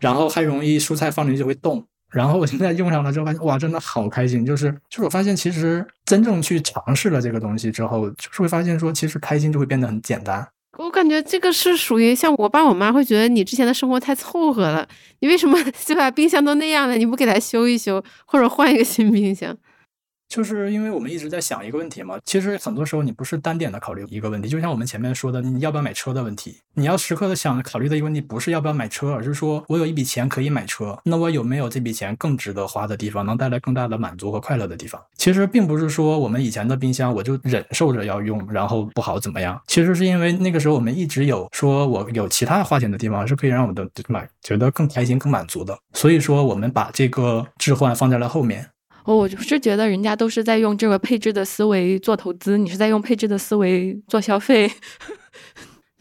[0.00, 1.86] 然后还容易蔬菜放进去会冻。
[2.14, 4.46] 然后我现在用上了之后，发现哇，真的好开心。
[4.46, 10.46] 就是就是我发现，其实真正去尝试了这个东西之后，就是会发现说，其实开心就会变得很简单。
[10.78, 14.88] 我感觉这个是属于像我爸我妈会觉得你之前的生活太凑合了，
[15.20, 16.10] 你为什么 就把？
[16.10, 19.56] 冰箱都那样了，你不给它修一修，或者换一个新冰箱？
[20.28, 35.00] 就是因为我们一直在想一个问题嘛，其实很多时候你不是单点的考虑一个问题，就像我们前面说的，你要不要买车的问题，你要时刻的想考虑的一个问题，不是要不要买车，而是说我有一笔钱可以买车，那我有没有这笔钱更值得花的地方，能带来更大的满足和快乐的地方？
[35.16, 48.68] 其实并不是说我们以前的冰箱我就忍受着要用，然后不好怎么样，其实是因为那个时候我们一直有说我有其他花钱的地方是可以让我的买觉得更开心、更满足的，所以说我们把这个置换放在了后面。
[49.04, 54.70] 我我是觉得人家都是在用这个配置的思维做投资，你是在用配置的思维做消费。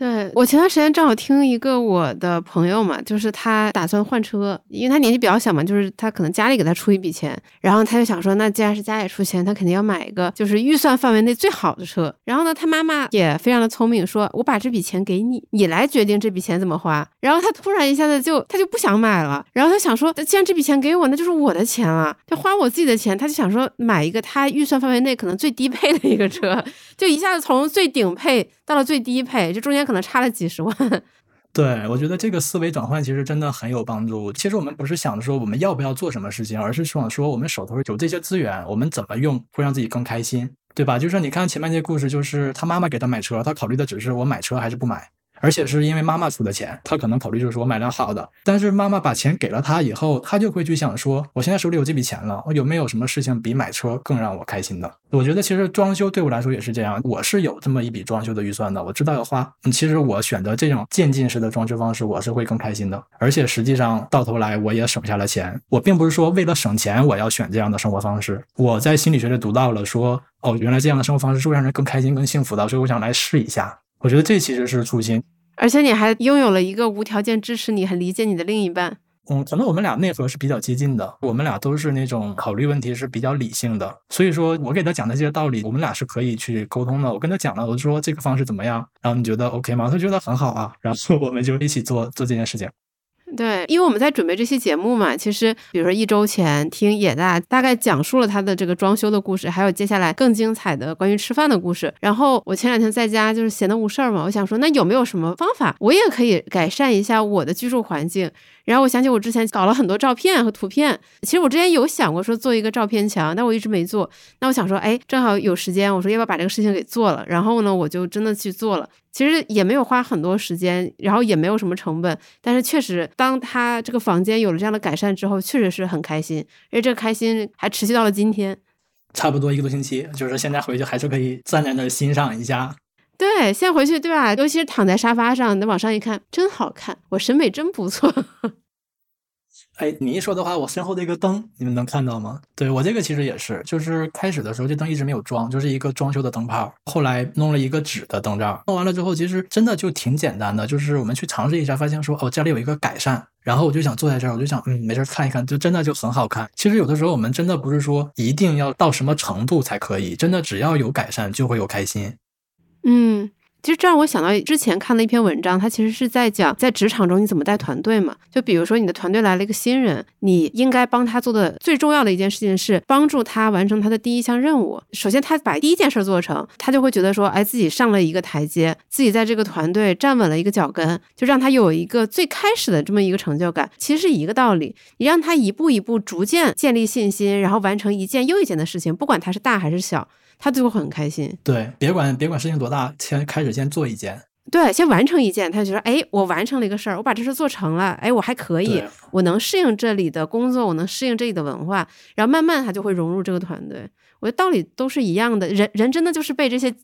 [0.03, 12.13] 对我前段时间正好听一个我的朋友嘛，就是他打算换车，因为他年纪比较小嘛，就是他可能家里给他出一笔钱，然后他就想说，那既然是家里出钱，他肯定要买一个就是预算范围内最好的车。
[12.25, 17.07] 然后呢，他妈妈也非常的聪明，说我把这笔钱给你，你来决定这笔钱怎么花。
[17.21, 26.61] 然后他突然一下子就他就不想买了，然后他想说，既然这笔钱给我，那就是我的钱了，就花我自己的钱，他就想说买一个他预算范围内可能最低配的一个车，
[26.97, 30.75] 就一下子从最顶配到了最低配，就中间可可能差了几十万。
[31.53, 34.33] 对，我觉得这个思维转换其实真的很有帮助。
[34.33, 40.97] 其实我们不是想着说我们要不要做什么事情，而是想说我们手头有这些资源，我们怎么用会让自己更开心，对吧？
[40.97, 45.07] 就是你看前面那故事，就是他妈妈给他买车，他考虑的只是我买车还是不买。
[45.43, 48.29] 而且是因为妈妈出的钱，他可能考虑就是说我买辆好的。
[48.45, 54.89] 但是妈妈把钱给了他以后，他就会去想说，我现在手里有这笔钱了，我有没有什么事情比买车更让我开心的？
[55.09, 59.53] 我觉得其实装修对我来说也是这样，我是有这么一笔装修的预算的，我知道要花。
[59.69, 63.03] 其实我选择这种渐进式的装修方式，我是会更开心的。
[63.19, 65.59] 而且实际上到头来我也省下了钱。
[65.67, 68.41] 我并不是说为了省钱我要选这样的生活方式。
[68.55, 73.77] 我在心理学里读到了说，哦，原来这样的生活方式是会让人更开心、更幸福的，所以我想来试一下。
[73.99, 75.23] 我觉得这其实是初心。
[75.55, 78.97] 而且你还拥有了一个无条件支持你、很理解你的另一半。
[79.29, 87.09] 嗯，可能我们俩内核是比较接近的，我们俩都是那种考虑问题是比较理性的，所以说我给他讲的这些道理，我们俩是可以去沟通的。
[87.13, 89.89] 我跟他讲了，我说这个方式怎么样，然后你觉得 OK 吗？
[89.89, 92.69] 他觉得很好啊，然后 我们就一起做做这件事情。
[93.35, 101.93] 对，因为我们在准备这期节目嘛，其实比如说一周前听野大大概讲述了他的这个装修的故事，还有接下来更精彩的关于吃饭的故事。
[101.99, 108.29] 然后我前两天在家就是闲得无事儿嘛，我想说那有没有什么方法，我也可以改善一下我的居住环境。
[108.65, 114.09] 然后我想起我之前搞了很多照片和图片，其实我之前有想过说做一个照片墙，但我一直没做。
[114.39, 117.25] 那我想说，哎，正好有时间，我说要不要把这个事情给做了？
[117.27, 118.89] 然后呢，我就真的去做了。
[119.11, 128.57] 其实也没有花很多时间，然后也没有什么成本，但是确实，当他这个房间有了这样的改善之后，确实是很开心，而且这个开心还持续到了今天，
[129.13, 130.07] 差不多一个多星期。
[130.15, 132.75] 就是现在回去还是可以站在那欣赏一下。
[133.17, 134.33] 对，现在回去对吧？
[134.33, 138.13] 尤其是躺在沙发上，那往上一看，真好看，我审美真不错。
[139.77, 142.39] 哎，你一说的话，我身后的一个灯，你们能看到吗？
[142.55, 146.71] 对我这个其实也是，就是开始的时候这灯一直没有装，就是一个装修的灯泡。
[146.85, 150.67] 后来弄了一个纸的灯罩，弄完了之后，其实真的就挺简单的。
[150.67, 156.47] 就是我们去尝试一下，发现说哦，家里有一个改善，然后我就想坐在这儿，我就想嗯，没事看一看，就真的就很好看。
[156.55, 162.15] 其实有的时候我们真的不是说一定要到什么程度才可以，真的只要有改善就会有开心。
[162.83, 163.31] 嗯。
[163.61, 168.13] 其实这让我想到之前看的一篇文章，它其实是在讲在职场中你怎么带团队嘛。
[168.29, 174.81] 就比如说你的团队来了一个新人，你应该帮他做的最重要的一件事情是帮助他完成他的第一项任务。
[174.91, 183.71] 首先他把第一件事做成，他就会觉得说，哎，自己上了一个台阶，自己在这个团队站稳了一个脚跟，就让他有一个最开始的这么一个成就感。
[183.77, 190.05] 其实是一个道理，你让他一步一步逐渐建立信心，然后完成一件又一件的事情，不管他是大还是小。
[190.37, 191.37] 他就会很开心。
[191.43, 194.21] 对，别管别管事情多大，先开始先做一件。
[194.51, 197.91] 对，先完成一件，他就说：“哎，我完成了一个事儿，我把这事做成了。
[197.93, 201.87] 哎，我还可以，我能适应这里的工作，我能适应这里的文化。
[202.15, 203.89] 然后慢慢他就会融入这个团队。
[204.19, 205.47] 我觉得道理都是一样的。
[205.47, 206.75] 人人真的就是被这些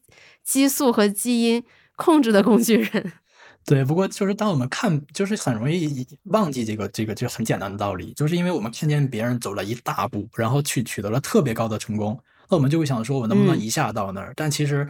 [0.43, 1.61] 激素和基因
[1.97, 3.11] 控制的工具人。
[3.65, 12.17] 对，不过就是当我们看，就是很容易忘记这个这个就很简单的道理，就是因为我们看见别人走了一大步，然后去取得了特别高的成功。
[12.49, 14.33] 那我们就会想说，我能不能一下到那儿？
[14.35, 14.87] 但其实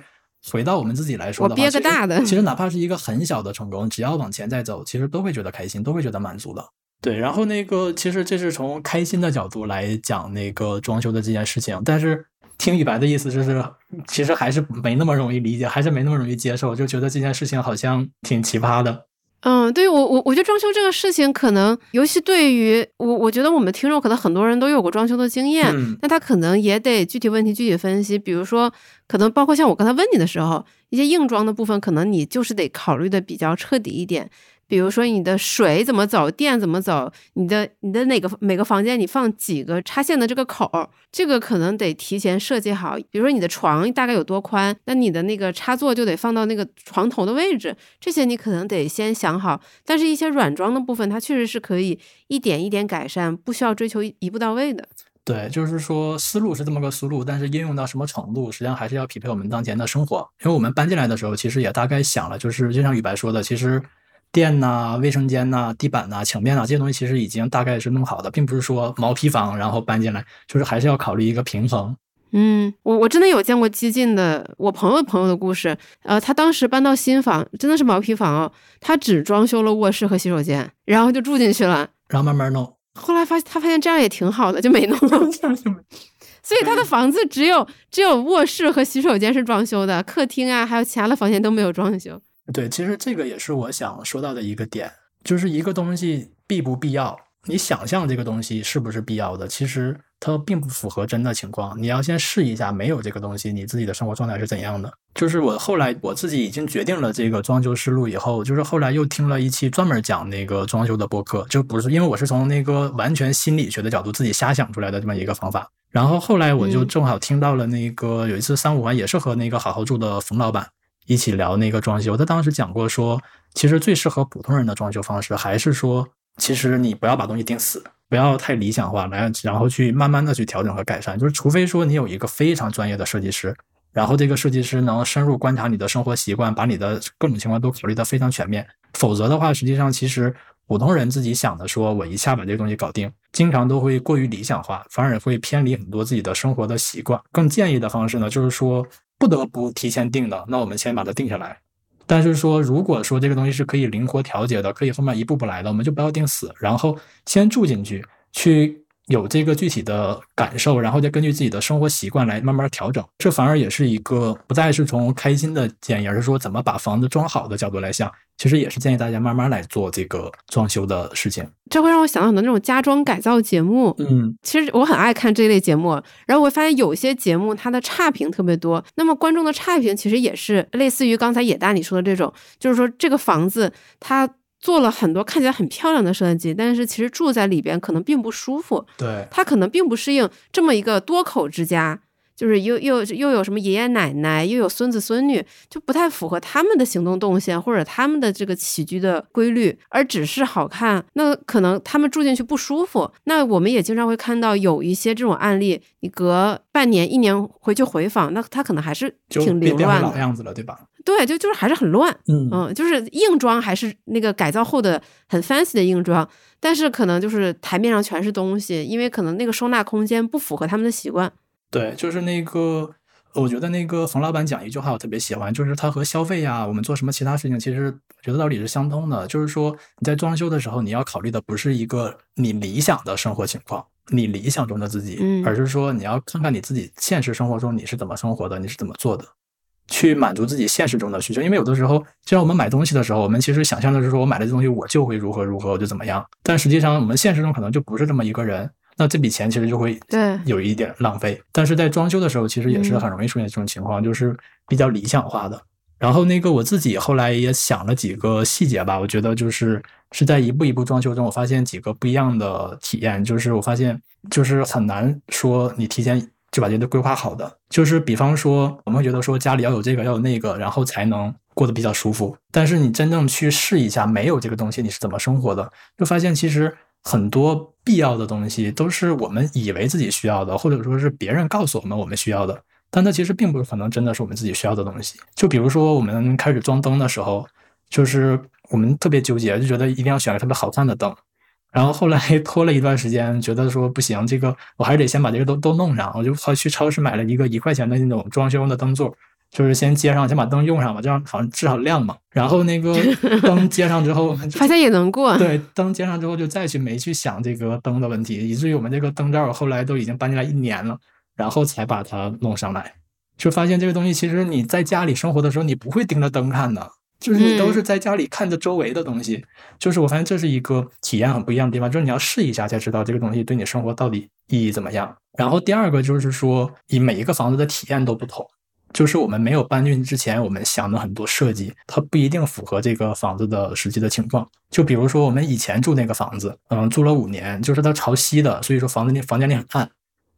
[0.52, 2.24] 回到我们自己来说的话，我憋个大的。
[2.24, 6.64] 其实哪怕是一个很小的成功，只要往前再走，其实都会觉得开心，都会觉得满足的。
[7.02, 11.82] 对，然后那个其实这是从开心的角度来讲那个装修的这件事情。
[11.86, 12.26] 但是
[12.58, 13.64] 听雨白的意思就是，
[14.08, 19.06] 其实还是没那么容易理解，还是没那么容易接受，就觉得这件事情好像挺奇葩的。
[19.42, 28.20] 嗯，对我我我觉得装修这个事情，可能尤其对于我，我觉得我们听众可能很多人都有过装修的经验，嗯那他可能也得具体问题具体分析。
[28.20, 28.72] 比如说，
[29.08, 34.30] 可能包括像我刚才问你的时候，一些硬装的部分，可能你就是得考虑的比较彻底一点。
[34.70, 42.96] 比如说你的水怎么走，电怎么走，你的你的哪个每个房间你放几个插线的这个口儿，这个可能得提前设计好。
[43.10, 49.60] 比如说你的床大概有多宽，那你的那个插座就得放到那个床头的位置，这些你可能得先想好。
[49.84, 54.88] 但是，一些软装的部分，它确实是可以一点一点改善，不需要追求一步到位的。
[55.26, 60.28] 对，就是说思路是这么个思路，但是应用到什么程度，实际上还是要匹配我们当前的生活。
[60.44, 63.80] 因为我们搬进来的时候，其实也大概想了，就是就像宇白说的，其实
[64.32, 71.96] 电呐、卫生间呐、地板呐、墙面呐这些东西，其实已经大概是弄好的，并不是说毛坯房然后搬进来，就是还是要考虑一个平衡。
[72.32, 75.76] 嗯，我我真的有见过激进的，我朋友朋友的故事。
[76.04, 81.90] 呃，他当时搬到新房，真的是毛坯房哦，他只装修了卧室和洗手间，然后就住进去了。
[82.08, 85.20] 然后慢慢弄，后来发他发现这样也挺好的，就没弄了。
[86.44, 92.20] 所以他的房子只有只有卧室和洗手间是装修的，客厅啊还有其他的房间都没有装修。
[92.54, 94.92] 对，其实这个也是我想说到的一个点，
[95.24, 101.80] 就是一个东西必不必要，你想象这个东西是不是必要的，其实它并不符合真的情况。
[101.82, 104.92] 你要先试一下，没有这个东西，你自己的生活状态是怎样的。
[105.16, 115.70] 就是我后来我自己已经决定了这个装修思路以后，就是后来又听了一期专门讲那个装修的播客，就不是因为我是从那个完全心理学的角度自己瞎想出来的这么一个方法。
[115.90, 120.68] 然后后来我就嗯正好听到了那个有一次三五环也是和那个好好住的冯老板。
[121.10, 123.20] 一起聊那个装修，他当时讲过说，
[123.56, 131.18] 其实最适合普通人的装修方式，还是说，其实你不要把东西定死，不要太理想化，来，然后去慢慢的去调整和改善。
[131.18, 133.56] 就是除非说你有一个非常专业的设计师，
[133.92, 138.68] 然后这个设计师能深入观察你的生活习惯，把你的各种情况都考虑得非常全面。
[138.94, 140.32] 否则的话，实际上其实
[140.68, 147.20] 普通人自己想的说，我一下把这个东西搞定，经常都会过于理想化，反而会偏离很多自己的生活的习惯。
[147.32, 148.86] 更建议的方式呢，就是说。
[149.20, 151.60] 不得不提前定的，那我们先把它定下来。
[152.08, 163.04] 但是说，如果说这个东西是可以灵活调节的，可以后面一步步来的，我们就不要定死，然后先住进去，去有这个具体的感受，然后再根据自己的生活习惯来慢慢调整。
[163.18, 168.10] 这反而也是一个不再是从开心的建议，而是说怎么把房子装好的角度来想。
[168.38, 171.46] 其实也是建议大家慢慢来做这个装修的事情。
[171.70, 173.94] 这会让我想到很多那种家装改造节目。
[174.00, 178.82] 嗯，其实我很爱看这一类节目，然后我会发现有些节目它的差评特别多。
[178.96, 192.02] 那么观众的差评其实也是类似于刚才野大你说的这种，就是说这个房子它做了很多看起来很漂亮的设计，但是其实住在里边可能并不舒服，对，他可能并不适应这么一个多口之家。
[192.40, 203.12] 就是又又又有什么爷爷奶奶，又有孙子孙女，就不太符合他们的行动动线或者他们的这个起居的规律，而只是好看，那可能他们住进去不舒服。
[203.26, 210.18] 那我们也经常会看到有一些这种案例，你隔半年、一年回去回访，那他可能还是挺凌乱的。
[210.18, 210.80] 样子了，对吧？
[211.04, 212.10] 对，就就是还是很乱。
[212.28, 216.26] 嗯嗯，就是硬装还是那个改造后的很 fancy 的硬装，
[216.62, 221.30] 但是可能就是台面上全是东西，因为可能那个收纳空间不符合他们的习惯。
[221.72, 222.90] 对，就是那个，
[223.36, 229.28] 我觉得那个冯老板讲一句话我特别喜欢，就是他和消费呀，我们做什么其他事情，其实我觉得道理是相通的。
[229.28, 239.26] 就是说你在装修的时候，你要考虑的不是一个你理想的生活情况，你理想中的自己，嗯而是说你要看看你自己现实生活中你是怎么生活的，你是怎么做的。
[239.92, 246.24] 去满足自己现实中的需求，因为有的时候，就像我们买东西的时候，我们其实想象的是说，我买了这东西，我就会如何如何，我就怎么样。
[246.44, 248.70] 但实际上，我们现实中可能就不是这么一个人。
[249.00, 251.42] 那这笔钱其实就会对有一点浪费。
[251.52, 255.60] 但是在装修的时候，其实也是很容易出现这种情况，就是比较理想化的。
[255.98, 259.82] 然后那个我自己后来也想了几个细节吧，我觉得就是
[260.12, 266.20] 是在一步一步装修中，我发现几个不一样的体验，就是我发现就是很难说你提前
[266.52, 272.36] 就把这些都规划好的，就是比方说我们会觉得说家里要有这个要有那个，然后才能过得比较舒服。
[272.50, 282.62] 但是你真正去试一下，没有这个东西你是怎么生活的，就发现其实很多必要的东西都是我们以为自己需要的，或者说是别人告诉我们我们需要的。
[282.92, 285.20] 但它其实并不是可能真的是我们自己需要的东西。
[285.36, 287.48] 就比如说我们开始装灯的时候，
[287.90, 291.16] 就是我们特别纠结，就觉得一定要选个特别好看的灯。
[291.72, 296.12] 然后后来 拖了一段时间，觉得说不行，这个我还是得先把这个都都弄上。
[296.16, 299.16] 我就去超市买了一个一块钱的那种装修用的灯座，
[299.52, 302.16] 就是先接上，先把灯用上吧，这样好像至少亮嘛。
[302.32, 302.96] 然后那个
[303.42, 305.38] 灯接上之后， 发现也能过。
[305.38, 310.98] 对，灯接上之后就再去没去想这个灯的问题，以至于我们这个灯罩后来都已经搬进来一年了，
[311.36, 312.94] 然后才把它弄上来，
[313.38, 319.44] 就发现这个东西其实你在家里生活的时候，你不会盯着灯看的，就是你都是在家里看着周围的东西，
[319.80, 325.16] 就是我发现这是一个体验很不一样的地方，就是你要试一下才知道这个东西对你生活到底意义怎么样。
[325.38, 328.46] 然后第二个就是说，以每一个房子的体验都不同，
[328.92, 334.48] 就是我们没有搬进之前，我们想的很多设计，它不一定符合这个房子的实际的情况。
[334.70, 339.90] 就比如说我们以前住那个房子，嗯，住了五年，就是它朝西的，所以说房子里房间里很暗，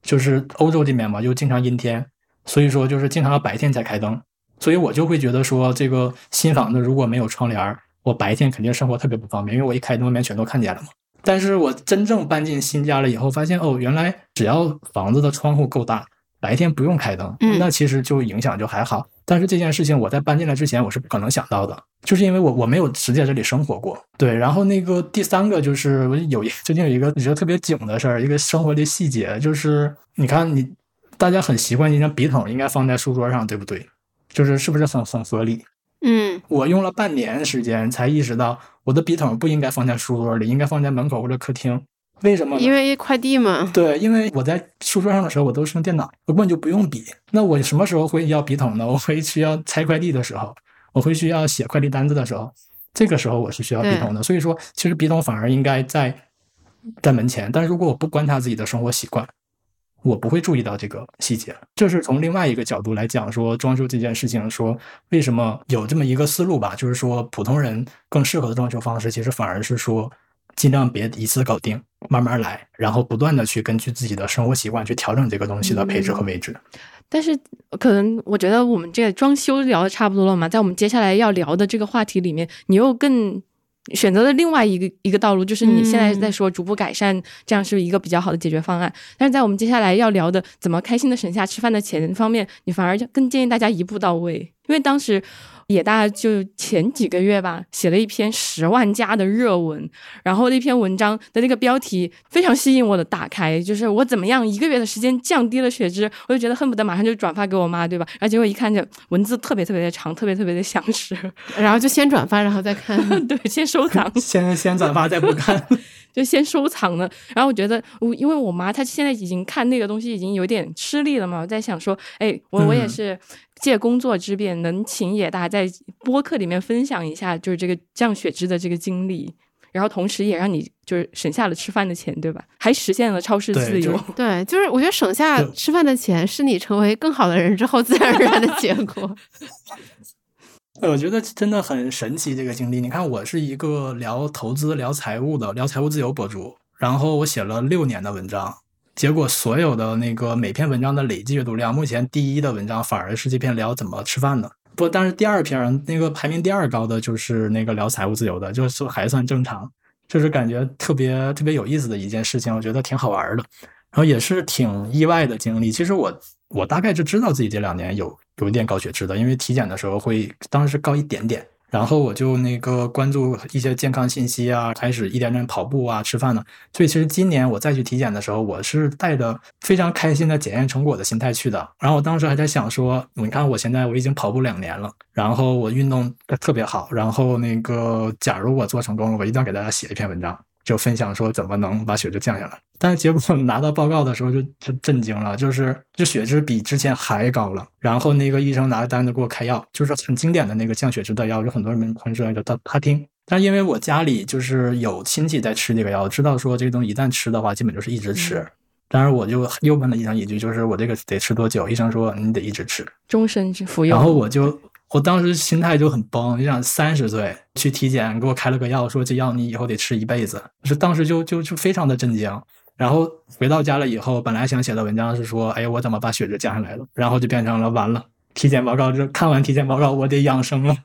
[0.01, 2.05] 就是欧洲这边嘛，又经常阴天，
[2.45, 4.21] 所以说就是经常要白天才开灯。
[4.59, 10.89] 所以我就会觉得说，这个新房子如果没有窗帘，我白天肯定生活特别不方便，因为我一开灯外面全都看见了嘛。
[11.23, 16.05] 但是我真正搬进新家了以后，发现哦，原来只要房子的窗户够大，
[16.41, 19.07] 白天不用开灯，那其实就影响就还好。
[19.23, 23.97] 但是这件事情我在搬进来之前我是不可能想到的，就是因为我我没有实际在这里生活过。
[24.17, 30.67] 对，然后那个第三个就是我有最近有一个觉得特别囧的事儿，一个生活的细节，就是你看你
[31.17, 33.87] 大家很习惯，一张笔筒应该放在书桌上，对不对？
[34.27, 35.63] 就是是不是很很合理？
[36.03, 41.79] 嗯，我用了半年时间才意识到，我的笔筒不应该放在书桌里，应该放在门口或者客厅。
[42.23, 42.59] 为什么？
[42.59, 43.69] 因为快递嘛。
[43.73, 47.03] 对，因为我在书桌上的时候，我都是用电脑，我根本就不用笔。
[47.31, 48.85] 那我什么时候会要笔筒呢？
[48.85, 50.55] 我会需要拆快递的时候，
[50.93, 52.51] 我会需要写快递单子的时候，
[52.93, 54.21] 这个时候我是需要笔筒的。
[54.21, 56.15] 所以说，其实笔筒反而应该在
[57.01, 57.51] 在门前。
[57.51, 59.27] 但如果我不观察自己的生活习惯，
[60.03, 64.75] 我不会注意到这个细节，这是从另外一个角度来讲说装修这件事情，说
[65.09, 70.11] 为什么有这么一个思路吧，就是说普通人更适合的装修方式，其实反而是说
[70.61, 76.55] 尽量别一次搞定，慢慢来，然后不断的去根据自己的生活习惯去调整这个东西的配置和位置。
[77.09, 77.35] 但是
[77.79, 83.41] 可能我觉得我们这个装修聊的差不多了嘛，在我们接下来要聊的这个话题里面，你又更。
[83.95, 88.93] 选择了另外一个一个道路，就是你现在在说逐步改善，这样是一个比较好的解决方案。
[89.17, 94.37] 但是在我们接下来要聊的怎么开心的省下吃饭的钱方面，你反而更建议大家一步到位，
[94.67, 95.21] 因为当时。
[95.71, 99.89] 也大概就前几个月吧，写了一篇十万加的热文，
[100.23, 108.05] 然后那篇文章的那个标题非常吸引我的打开，就是我怎么样一个月的时间降低了血脂，我就觉得恨不得马上就转发给我妈，对吧？
[108.13, 111.15] 然后结果一看就文字特别特别的长，特别特别的详实，
[111.57, 112.97] 然后就先转发，然后再看，
[113.27, 115.67] 对，先收 藏，先先转发再不看，
[116.13, 117.09] 就先收藏了。
[117.35, 123.17] 然后我觉得我因为我妈她现在已经看那个东西已经有点吃力了嘛，我在想说，哎，我我也是。
[123.61, 129.33] 借工作之便，能请野大在播客里面分享一下，就是这个降血脂的这个经历，
[129.71, 132.43] 然后同时也让你就是省下了吃饭的钱，对吧？
[132.57, 133.97] 还实现了超市自由。
[134.15, 139.15] 对，就是我觉得省下吃饭的钱是你成为更好的人之后自然而然的结果。
[140.81, 142.81] 我觉得真的很神奇这个经历。
[142.81, 148.57] 你看，我是一个聊投资、聊财务的、聊财务自由博主，然后我写了六年的文章。
[149.01, 154.51] 结果所有的那个每篇文章的累计阅读量，目前第一的文章反而是这篇聊怎么吃饭的。
[154.75, 159.67] 不，但是第二篇那个排名第二高的就是那个聊财务自由的，就是还算正常，
[160.07, 163.43] 就是感觉特别特别有意思的一件事情，我觉得挺好玩的，
[163.89, 165.71] 然后也是挺意外的经历。
[165.71, 171.43] 其实我我大概就知道自己这两年有有一点高血脂的，因为体检的时候会当时高一点点。
[171.71, 176.43] 然后我就那个关注一些健康信息啊，开始一点点跑步啊，吃饭呢。
[176.73, 181.67] 所以其实今年我再去体检的时候，我是带着非常开心的检验成果的心态去的。
[181.79, 190.37] 然后我当时还在想说，你看我现在我已经跑步两年了，然后我运动特别好，然后那个假如我做成功了，我一定要给大家写一篇文章。
[190.63, 197.67] 就分享说怎么能把血脂降下来，但是结果 拿到报告的时候就就震惊了，就是这血脂比之前还高了。
[197.79, 203.05] 然后那个医生拿着单子给我开药，就是很经典的那个降血脂的药，有很多人喷出来就他他听。
[203.25, 208.45] 但因为我家里就是有亲戚在吃这个药，知道说这个东西一旦吃的话，基本就是一直吃。
[208.87, 211.69] 当然我就又问了医生一句，就是我这个得吃多久？
[211.69, 213.97] 医生说你得一直吃，终身服用。
[213.97, 214.59] 然后我就。
[214.93, 220.41] 我当时心态就很崩，就想三十岁去体检，给我开了个药，说这药你以后得吃一辈子。
[220.63, 222.29] 是当时就就就非常的震惊。
[222.75, 226.85] 然后回到家了以后，本来想写的文章是说，哎呀，我怎么把血脂降下来了？
[226.93, 230.75] 然后就变成了完了，体检报告就看完体检报告，我得养生了，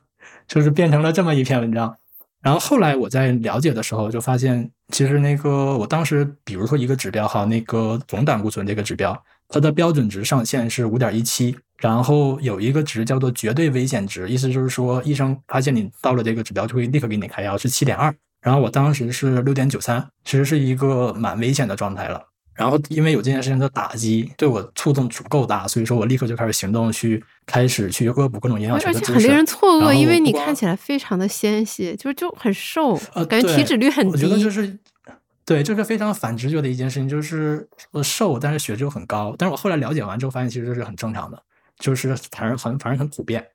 [0.47, 1.97] 就是变成了这么一篇文章。
[2.41, 11.57] 然后后来我在了解的时候，就发现其实那个我当时，比如说一个指标哈，那个总胆固醇这个指标，它的标准值上限是五点一七。
[11.77, 18.13] 然后有一个值叫做绝对危险值，意思就是说，医生发现你到了这个指标，就会立刻给你开药，是七点二。
[18.41, 22.23] 然后我当时是六点九三，其实是一个蛮危险的状态了。
[22.53, 29.13] 然后因为有这件事情的打击，对我触动足够大，所以说我立刻就开始行动，去开始去恶补各种营养学的知识。
[29.13, 32.99] 很令人错愕，因为你看起来非常的纤细，就是就很瘦，
[33.29, 34.11] 感觉体脂率很低。
[34.11, 34.75] 我觉得就是，
[35.45, 39.35] 对，这是非常反直觉的一件事情，就是我瘦，但是血脂又很高。
[39.37, 41.43] 但是我后来了解完之后，发现其实这是很正常的。
[41.79, 43.45] 就是反正很反正很普遍，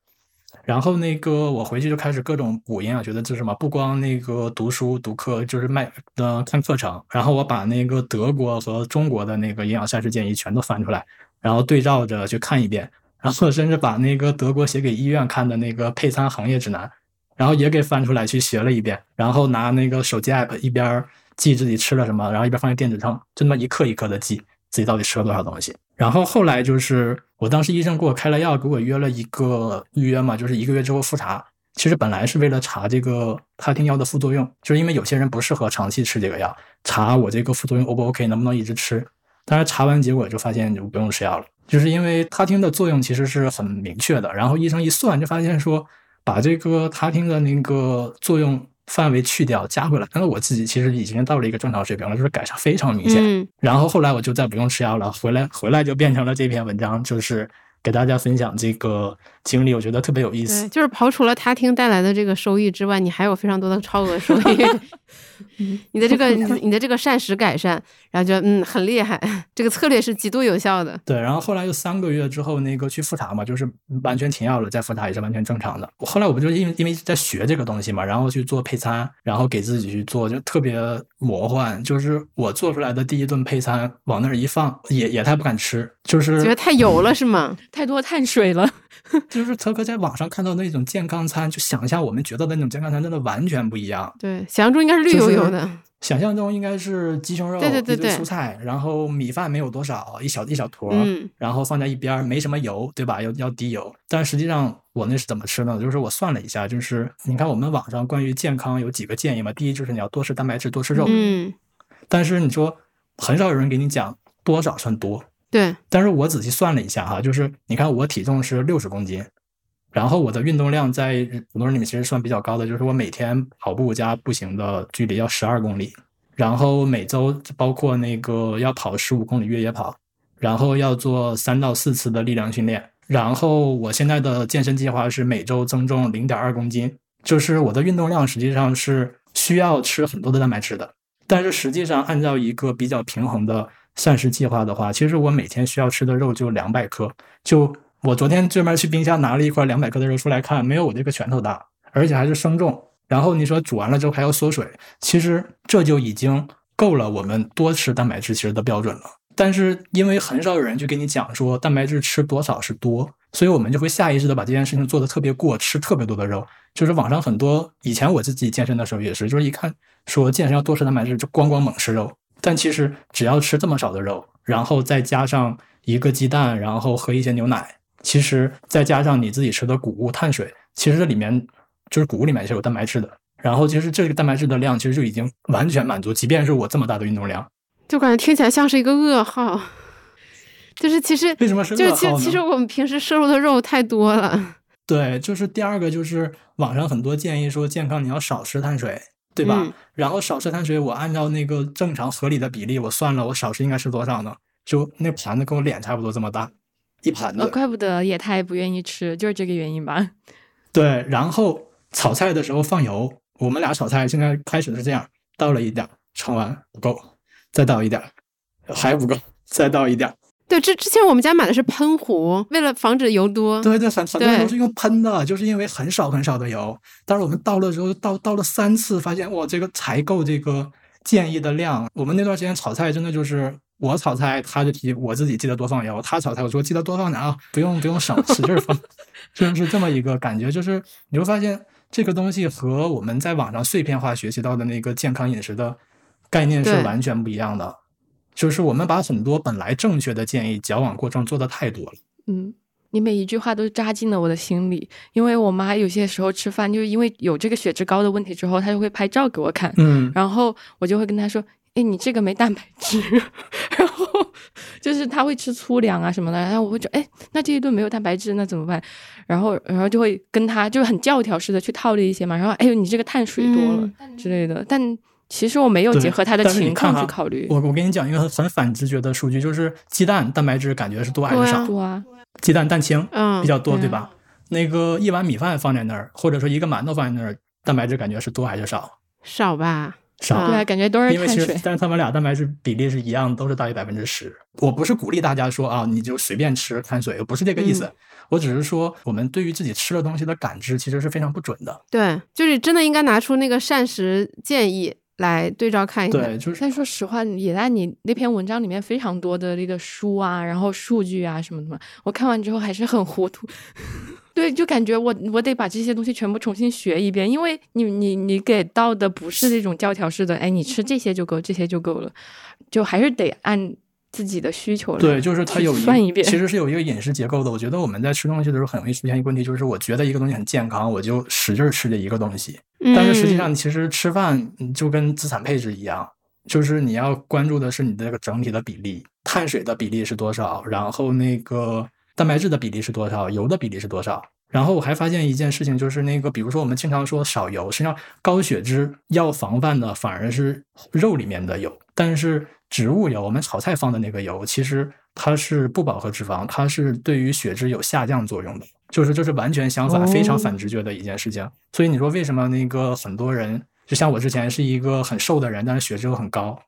[0.64, 7.03] 然后那个我回去就开始各种补营养学的知识嘛，不光那个读书读课，就是卖呃看课程。
[7.11, 11.05] 然后我把那个德国和中国的那个营养膳食建议全都翻出来，
[11.41, 12.91] 然后对照着去看一遍。
[13.20, 16.91] 然后甚至把那个德国写给医院看的那个配餐行业指南，
[17.37, 19.01] 然后也给翻出来去学了一遍。
[19.14, 21.05] 然后拿那个手机 app 一边
[21.37, 24.43] 记自己吃了什么，然后一边放在电子秤，就那么一克一克的记
[24.73, 25.73] 自己到底吃了多少东西。
[25.95, 31.45] 然后后来就是我当时医生给我开了药，给我约了一个预约嘛，就是一个月之后复查。
[31.75, 39.07] 其实本来是为了查这个他汀药的副作用，就是因为有些人不适合长期吃这个药，查我这个副作用 O 不 OK，能不能一直吃。
[39.45, 44.33] 但是查完结果就发现就不用吃药了，就是因为他汀的作用其实是很明确的。
[44.35, 45.87] 然后医生一算就发现说，
[46.25, 48.66] 把这个他汀的那个作用。
[48.93, 50.07] 范围去掉，加回来。
[50.12, 53.20] 但是我自己其实已经到了一个正常水平了，就是改善非常明显。
[53.22, 57.49] 嗯，然后后来我就再不用吃药了，回来回来就变成了这篇文章，就是
[57.82, 60.68] 给大家分享这个经历，我觉得特别有意思。
[60.68, 64.66] 就是刨除了他听带来的这个收益之外，你还有非常多的超额收益。
[65.93, 67.80] 你的这个你的这个膳食改善，
[68.11, 69.20] 然后就嗯很厉害，
[69.55, 70.99] 这个策略是极度有效的。
[71.05, 73.68] 对，然后后来又三个月之后那个去复查嘛，就是
[74.03, 75.88] 完全停药了，再复查也是完全正常的。
[75.99, 80.80] 后来我不就因为因为在学这个东西嘛，然后去做配餐，然后给自己去做，就特别
[81.18, 81.82] 魔幻。
[81.82, 87.57] 就是我做出来的第一顿配餐往那儿一放，也也太不敢吃，就是觉得太油了是吗？
[87.72, 88.70] 太多碳水了。
[89.28, 94.12] 就是特哥在网上看到那种健康餐，就想象我们觉得的那种健康餐，真的完全不一样。
[94.18, 95.68] 对，想象中应该是绿油油的。
[96.03, 103.22] 想象中应该是鸡胸肉、对对对对蔬菜，然后米饭没有多少，一小一小坨，嗯然后放在一边，没什么油，对吧？
[103.22, 103.95] 要要低油。
[104.09, 105.78] 但实际上我那是怎么吃呢？
[105.80, 111.05] 就是我算了一下，就是你看我们网上关于健康有几个建议嘛，第一就是你要多吃蛋白质，多吃肉。
[111.09, 111.55] 嗯，
[112.09, 112.76] 但是你说
[113.18, 115.22] 很少有人给你讲多少算多。
[115.53, 119.22] 对，但是我仔细算了一下哈，就是你看我体重是六十公斤，
[119.90, 125.92] 然后我的运动量在普通人里面其实算比较高的，就是我每天跑步加步行的距离要十二公里，
[126.34, 129.94] 然后每周包括那个要跑十五公里越野跑，
[130.38, 140.94] 然后要做三到四次的力量训练，然后我现在的健身计划是每周增重零点二公斤，就是我的运动量实际上是需要吃很多的蛋白质的，
[141.26, 147.11] 但是实际上按照一个比较平衡的膳食计划的话，其实我每天需要吃的肉就两百克。
[147.45, 152.82] 就我昨天专门去冰箱拿了一块两百克的肉出来看，没有我这个拳头大，而且还是生重。
[153.07, 154.66] 然后你说煮完了之后还要缩水，
[155.01, 159.03] 其实这就已经够了我们多吃蛋白质其实的标准了。
[159.34, 166.47] 但是因为很少有人去跟你讲说蛋白质吃多少是多，所以我们就会下意识的把这件事情做得特别过，吃特别多的肉。
[166.74, 169.74] 就是网上很多以前我自己健身的时候也是，就是一看
[170.07, 172.11] 说健身要多吃蛋白质，就咣咣猛吃肉。
[172.43, 181.47] 但其实只要吃这么少的肉，然后再加上一个鸡蛋，然后喝一些牛奶，其实再加上你自己吃的谷物碳水，其实这里面
[181.88, 183.09] 就是谷物里面是有蛋白质的。
[183.40, 187.45] 然后其实这个蛋白质的量其实就已经完全满足，即便是我这么大的运动量，
[187.88, 189.61] 就感觉听起来像是一个噩耗。
[190.76, 199.01] 就是其实为什么是就是其噩耗呢其实我们平时摄入的肉太多了，对，就是第二个就是网上很多建议说健康你要少吃碳水，
[199.35, 199.61] 对吧？
[199.64, 204.35] 嗯然后少吃碳水，我按照那个正常合理的比例，我算了，我少吃应该是多少呢？
[204.64, 206.51] 就那盘子跟我脸差不多这么大，
[207.03, 207.43] 一盘子。
[207.43, 210.12] 呃，怪不得野太不愿意吃，就是这个原因吧。
[210.72, 211.61] 对，然后
[211.91, 215.07] 炒菜的时候放油，我们俩炒菜现在开始是这样，
[215.37, 216.99] 倒了一点，盛完不够，
[217.53, 218.03] 再倒一点，
[218.74, 219.14] 还不够，
[219.45, 220.16] 再倒一点儿。
[220.53, 223.62] 对，之之前我们家买的是喷壶，为了防止油多。
[223.62, 226.76] 对对，很很多人对都是用喷的，就是因为很少很少的油。
[227.07, 230.70] 但是我们倒了之后，倒倒了三次，发现哇，这个才够这个
[231.05, 231.88] 建议的量。
[231.94, 238.78] 我们那段时间炒菜真的就是我炒菜，他就提我自己记得多放油；他炒菜，我说记得多放点啊，不用不用省，使劲儿放，
[239.32, 240.53] 就是这么一个感觉。
[240.53, 241.59] 就是你会发现
[241.90, 245.74] 这个东西和我们在网上碎片化学习到的那个健康饮食的
[246.28, 247.74] 概念是完全不一样的。
[248.35, 251.93] 就是我们把很多本来正确的建议矫枉过正做的太多了。
[252.26, 252.53] 嗯，
[252.91, 261.43] 你每一句话都扎进了我的心里，因为我妈有些时候吃饭，就是因为有这个血脂高的问题之后，她就会拍照给我看，嗯，然后我就会跟她说。
[261.74, 263.01] 哎，你这个没蛋白质，
[263.78, 264.07] 然后
[264.83, 268.83] 就是她会吃粗粮啊什么的，然后我会觉得，哎，那这一顿没有蛋白质，那怎么办？
[269.26, 274.78] 然后，然后就会跟她就很教条式的去套了一些嘛，然后，哎呦，你这个碳水多了、之类的，但
[275.33, 277.47] 其实我没有结合它的情况去考虑。
[277.49, 281.66] 我我跟你讲一个很很反直觉的数据，就是鸡蛋蛋白质感觉是多还是少？
[281.66, 282.05] 多啊，
[282.43, 284.11] 鸡蛋蛋清嗯比较多，对吧？
[284.51, 288.99] 那个一碗米饭放在那儿，或者说一个馒头放在那儿，蛋白质感觉是多还是少？
[289.22, 289.97] 少吧？
[290.20, 290.37] 少。
[290.37, 291.61] 啊对啊，感觉都是因为其实碳水，。
[291.64, 294.30] 但是他们俩蛋白质比例是一样，都是大于百分之十。
[294.59, 297.87] 我不是鼓励大家说啊，你就随便吃碳水，不是这个意思。
[297.87, 297.93] 嗯
[298.28, 301.83] 我只是说，我们对于自己吃的东西的感知其实是非常不准的。
[301.91, 306.19] 对，就是真的应该拿出那个膳食建议来对照看一下。
[306.19, 313.47] 对，就是但说实话，也在你那篇文章里面非常多的那个书啊，然后数据啊什么的嘛，我看完之后还是很糊涂。
[314.35, 322.11] 对，就感觉我我得把这些东西全部重新学一遍，因为你你你给到的不是那种教条式的，哎，你吃这些就够，这些就够了，
[322.71, 323.75] 就还是得按
[324.13, 326.25] 自己的需求来对，就是它去有算一遍。
[326.25, 327.51] 其实是有一个饮食结构的。
[327.51, 332.61] 我觉得我们在吃东西的时候很容易出现一个问题，就是我觉得一个东西很健康，我就使劲儿吃这一个东西。
[332.85, 336.07] 嗯，但是实际上，其实吃饭嗯就跟资产配置一样，
[336.47, 344.23] 就是你要关注的是你的这个整体的比例，碳水的比例是多少，然后那个蛋白质的比例是多少，油的比例是多少。
[344.49, 361.49] 然后我还发现一件事情，就是那个，比如说我们经常说少油，实际上高血脂要防范的反而是肉里面的油，但是植物油，我们炒菜放的那个油，其实它是不饱和脂肪，它是对于血脂有下降作用的，就是这是完全相反，非常反哦直觉的一件事情。
[361.72, 366.59] 所以你说为什么那个很多人，就像我之前是一个很瘦的人，但是血脂又很高，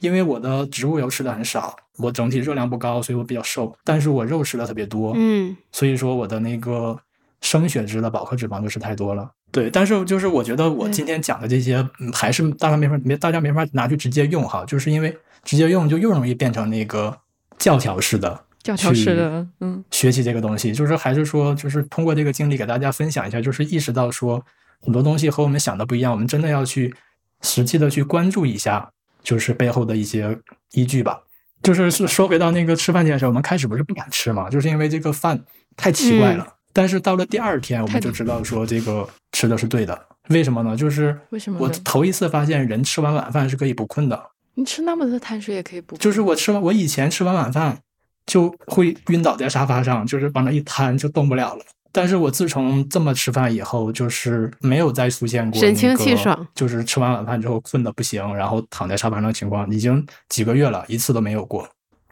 [0.00, 6.98] 因为我的植物油吃的很少，我整体热量不高，所以我比较瘦，但是我肉吃的特别多，嗯所以说我的那个
[7.40, 9.30] 升血脂的饱和脂肪就吃太多了。
[9.52, 17.14] 对，但是就是我觉得我今天讲的这些，嗯还是大家没法没大家没法拿去直接用哈，就是因为直接用就又容易变成那个
[17.58, 24.42] 教条式的教条式去的，嗯，学习这个东西，就是还是说，就是通过这个经历给大家分享一下，就是意识到说
[24.80, 26.94] 很多东西和我们想的不一样，我们真的要去
[27.42, 28.90] 实际的去关注一下，
[29.22, 30.38] 就是背后的一些
[30.72, 31.20] 依据吧。
[31.62, 35.44] 就是是说回到那个吃饭这件事，我们开始不是不敢吃嘛，就是因为这个饭
[35.76, 36.54] 太奇怪了。
[36.72, 40.06] 但是到了第二天，我们就知道说这个吃的是对的。
[40.28, 40.76] 为什么呢？
[40.76, 44.30] 就是我为什么我头一次发现人吃完晚饭是可以不困的。
[44.54, 45.96] 你吃那么多碳水也可以不？
[45.96, 47.78] 就是我吃完，我以前吃完晚饭
[48.26, 51.64] 就会晕倒在沙发上，就是往那一瘫就动不了了。
[51.90, 61.68] 但是我自从这么吃饭以后，就是没有再出现过、神清气爽，就是吃完晚饭之后困的不行，然后躺在沙发上的情况，已经几个月了，一次都没有过。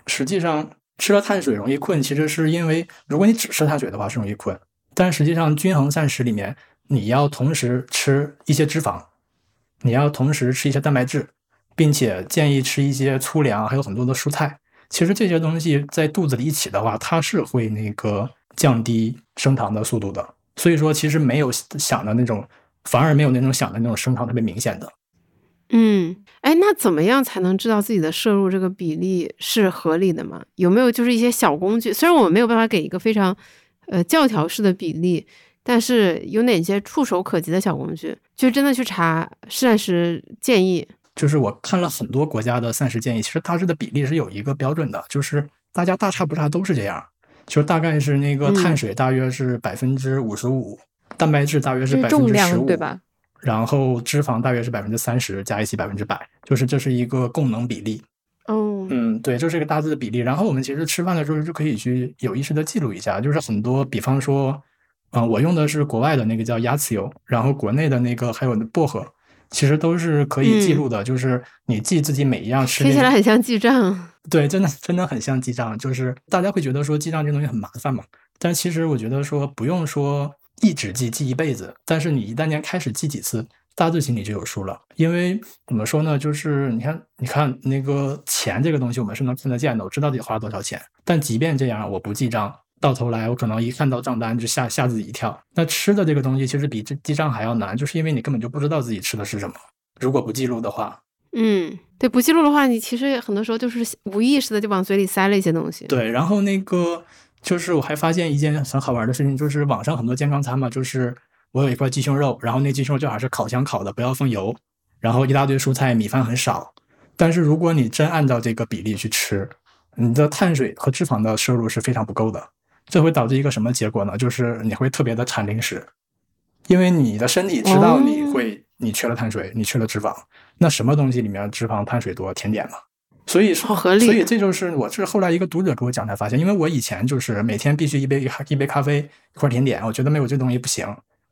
[0.06, 0.68] 实际上，
[1.00, 4.56] 吃了碳水容易困，其实是因为如果你只吃碳水的话是容易困，
[4.94, 6.54] 但实际上均衡膳食里面
[6.88, 9.02] 你要同时吃一些脂肪，
[9.80, 11.26] 你要同时吃一些蛋白质，
[11.74, 14.58] 并且建议吃一些粗粮，还有很多的蔬菜。
[14.90, 20.34] 其实这些东西在肚子里一起的话，它是会那个降低升糖的速度的。
[20.56, 22.46] 所以说，其实没有想的那种，
[22.84, 24.92] 反而没有那种想的那种升糖特别明显的。
[25.70, 30.42] 嗯，哎，那怎么样才能知道自己的摄入这个比例是合理的吗？
[30.56, 31.92] 有没有就是一些小工具？
[31.92, 33.36] 虽然我们没有办法给一个非常
[33.86, 35.26] 呃教条式的比例，
[35.62, 38.16] 但是有哪些触手可及的小工具？
[38.34, 40.86] 就真的去查膳食建议。
[41.14, 47.04] 就是我看了很多国家的膳食建议，其实大致的比例是有一个标准的，就是大家大差不差都是这样，
[47.46, 50.78] 就大概是那个嗯碳水大约是百分之五十五，
[51.16, 52.98] 蛋白质大约是就是百分重之十五，量对吧？
[53.40, 58.02] 然后脂肪大约是百分之三十，加一起百分之百，就是这是一个供能比例。
[58.46, 60.18] 哦，嗯，对，这是一个大致的比例。
[60.18, 64.60] 然后我们其实吃饭的时候就可以去有意识的记录一下，就是很多，比方说，
[65.12, 69.06] 嗯、我用的是国外的那个叫鸭刺油，然后国内的那个还有薄荷，
[69.50, 71.04] 其实都是可以记录的。
[71.04, 74.08] 就是你记自己每一样吃听，起来很像记账。
[74.28, 75.78] 对，真的真的很像记账。
[75.78, 78.02] 就是大家会觉得说记账这东西很麻烦嘛，
[78.38, 80.30] 但其实我觉得说不用说
[80.60, 84.80] 一直记记一辈子，但是你一旦年开始记几次，大致心里就有数了。
[84.96, 90.80] 因为怎么说呢，就是你看，你看那个钱这个东西，我们是能看得见的，我知道自己花了多少钱。
[91.04, 95.38] 但即便这样，我不记账，到头来我可能一看到账单就吓吓自己一跳。
[95.54, 99.54] 那吃的这个东西其实比这记账还要难，就是因为你根本就不知道自己吃的是什么。
[99.98, 101.02] 如果不记录的话，
[101.32, 105.86] 嗯，对，不记录的话，你其实很多时候就是无意识的就往嘴里塞了一些东西。
[105.86, 107.04] 对，然后那个
[107.42, 111.16] 就是我还发现一件很好玩的事情，就是网上很多健康餐嘛，就是
[111.52, 114.54] 我有一块鸡胸肉，然后那鸡胸肉最好是烤箱烤的，不要放油，
[114.98, 116.74] 然后一大堆蔬菜，米饭很少。
[117.16, 119.48] 但是如果你真按照这个比例去吃，
[119.96, 122.48] 你的碳水和脂肪的摄入是非常不够的，
[122.86, 124.16] 这会导致一个什么结果呢？
[124.16, 125.86] 就是你会特别的馋零食，
[126.68, 130.14] 因为你的身体知道你哦会、你缺了碳水，你缺了脂肪，
[130.58, 132.32] 那什么东西里面脂肪、碳水多？
[132.32, 132.76] 甜点嘛。
[133.30, 140.84] 所以好合理所以这就是我是后来一个读者给我讲才发现，因为我以前就是每天必须一杯一杯咖啡一块甜点，我觉得没有这东西不行。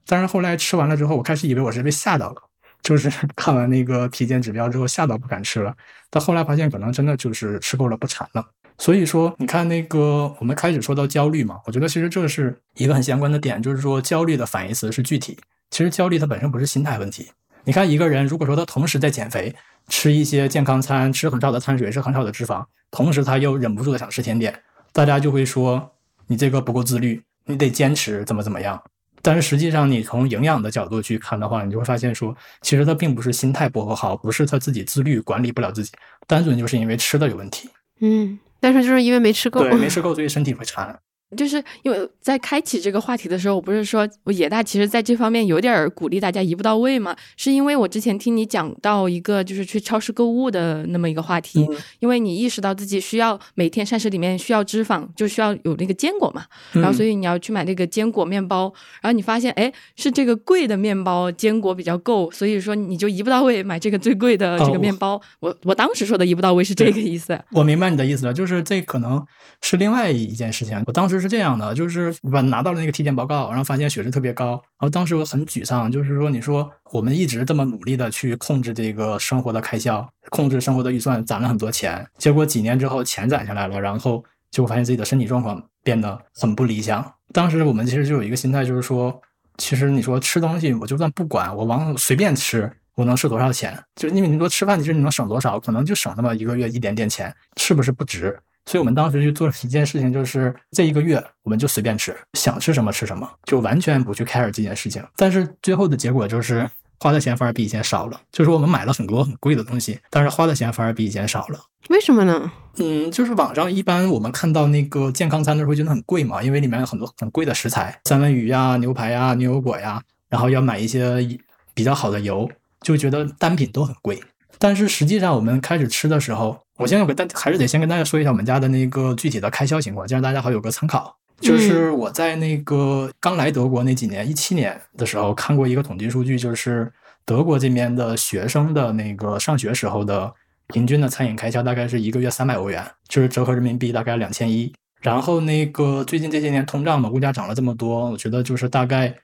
[0.06, 2.36] 但是后来吃完了之后，我开始以为我是被吓到了，
[2.84, 5.74] 就是 看完那个体检指标之后吓到不敢吃了。
[6.08, 8.46] 但后来发现可能真的就是吃够了不馋了。
[8.78, 15.36] 所以说，你看那个我们开始说到焦虑嘛，我觉得其实这是一个很相关的点，就是说焦虑的反义词是具体。
[15.70, 17.28] 其实焦虑它本身不是心态问题，
[17.64, 19.52] 你看一个人，如果说他同时在减肥，
[19.88, 24.62] 吃一些健康餐，吃很少的碳水，吃很少的脂肪，同时他又忍不住的想吃甜点，
[24.92, 25.90] 大家就会说
[26.26, 28.80] 你这个不够自律，你得坚持怎么怎么样。
[29.20, 35.90] 但是实际上，你从营养的角度去看的话，你就会发现说，其实他并不是心态不够好，不是他自己自律管理不了自己，
[36.26, 37.68] 单纯就是因为吃的有问题。
[38.00, 40.96] 嗯，但是就是因为没吃够，对，没吃够，所以身体会馋。
[41.36, 47.14] 就是因为在开启这个话题的时候，我不是说我野大其实在这方面有点鼓励大家一步到位嘛？
[47.36, 51.68] 是因为我之前听你讲到一个就是去超市购物的那么一个话题，
[52.00, 58.72] 因为你意识到自己需要每天膳食里面需要脂肪，就需要有那个坚果嘛，然后所以你要去买那个坚果面包，
[59.02, 65.20] 然后你发现哎是这个贵的面包坚果比较够，所以说你就一步到位买这个最贵的这个面包。
[65.40, 67.38] 我我当时说的一步到位是这个意思。
[67.52, 69.22] 我明白你的意思了，就是这可能
[69.60, 70.82] 是另外一件事情。
[70.86, 71.17] 我当时。
[71.20, 87.14] 是这样的，就是我拿到了那个体检报告，然后发现血脂特别高，然后当时我很沮丧，就是说，你说我们一直这么努力的去控制这个生活的开销，控制生活的预算，攒了很多钱，结果几年之后钱攒下来了，然后就发现自己的身体状况变得很不理想。
[87.32, 89.20] 当时我们其实就有一个心态，就是说，
[89.58, 93.78] 其实你说吃东西，我就算不管，我往随便吃，我能吃多少钱？
[93.96, 95.60] 就是因为你说吃饭，其实你能省多少？
[95.60, 98.38] 可能就省那么一个月一点点钱，是不是不值？
[98.68, 105.02] 所以我们当时就做了一件事情，就是这一个月我们就随便吃，想吃什么吃什么，就完全不去 care 这件事情。
[105.16, 106.68] 但是最后的结果就是
[107.00, 108.20] 花的钱反而比以前少了。
[108.30, 111.58] 就是我们买了很多很贵的东西，但是花的钱反而比以前少了。
[111.88, 112.52] 为什么呢？
[112.76, 121.26] 嗯，就是网上一般我们看到那个健康餐的时候觉得很贵嘛，因为里面有很多很贵的食材，三文鱼呀、牛排呀、牛油果呀，然后要买一些
[121.72, 122.46] 比较好的油，
[122.82, 124.22] 就觉得单品都很贵。
[124.58, 131.16] 但是实际上我们开始吃的时候，我先给大还是得先跟大家说一下我们家的那个具体的开销情况，这样大家好有个参考。
[131.40, 136.92] 就是我在那个刚来德国那几年，一七年的时候看过一个统计数据，就是
[137.24, 140.32] 德国这边的学生的那个上学时候的
[140.66, 144.72] 平均的餐饮开销大概是一个月三百欧元，就是折合人民币大概两千一。
[145.00, 149.14] 然后那个最近这些年通胀嘛，物价涨了这么多，我觉得就是大概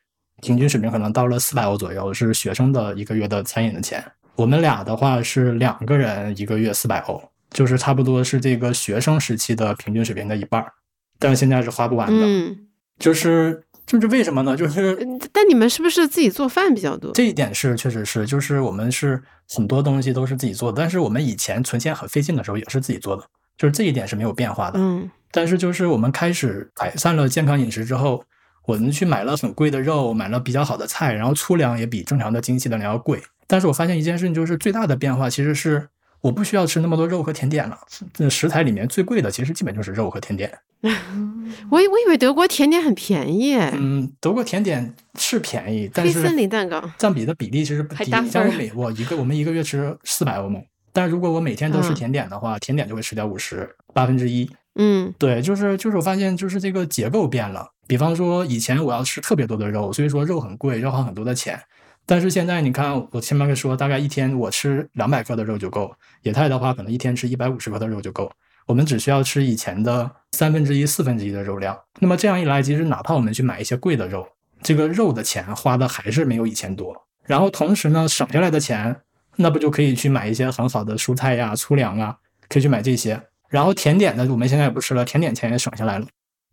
[0.40, 4.00] 平均水平可能到了四百欧左右，是学生的一个月的餐饮的钱。
[4.36, 7.22] 我们俩的话是两个人一个月四百欧。
[7.50, 10.72] 就是差不多是这个学生时期的平均水平的一半儿，
[11.20, 12.20] 但是现在是花不完的。
[12.20, 12.66] 嗯，
[12.98, 14.56] 就是就是为什么呢？
[14.56, 14.98] 就是
[15.32, 17.12] 但你们是不是自己做饭比较多？
[17.12, 20.82] 这一点是确实是，就是我们是很多东西都是自己做的。
[20.82, 23.22] 但是我们以前存钱很费劲的时候也是自己做的，
[23.56, 24.80] 就是这一点是没有变化的。
[24.80, 28.24] 嗯，但是就是我们开始改善了健康饮食之后，
[28.66, 33.22] 我们去买了很贵的肉，买了比较好的菜，然后粗粮也比正常的精细的粮要贵。
[33.46, 35.88] 但是我发现一件事情，就是最大的变化其实是。
[36.24, 37.78] 我不需要吃那么多肉和甜点了。
[38.14, 40.50] 这食材里面最贵的，其实基本就是肉和甜点。
[40.80, 43.54] 我我以为德国甜点很便宜。
[43.54, 48.10] 嗯，德国甜点是便宜，但是森林蛋糕占比的比例其实不低。
[48.30, 50.60] 像我每我一个我们一个月吃四百欧嘛，
[50.94, 54.50] 但如果我每天都吃甜点的话，甜点就会吃掉五十八分之一。
[54.76, 57.68] 嗯，对，就是就是我发现就是这个结构变了。
[57.86, 61.60] 比方说以前我要吃特别多的肉，所以说肉很贵，要花很多的钱。
[62.06, 65.94] 但是现在你看，我前面说，大概一天我吃两百克的肉就够。
[66.22, 68.30] 野菜的话，可能一天吃一百五十克的肉就够。
[68.66, 71.78] 我们只需要吃以前的三分之一、四分之一的肉量。
[72.00, 74.26] 那么这样一来，其实哪怕我们去买一些贵的肉，
[74.62, 76.94] 这个肉的钱花的还是没有以前多。
[77.24, 79.00] 然后同时呢，省下来的钱，
[79.36, 82.16] 那不就可以去买一些很好的蔬菜呀、粗粮啊，
[82.50, 83.18] 可以去买这些。
[83.48, 86.06] 然后甜点呢，我们现在也不吃了，甜点钱也省下来了。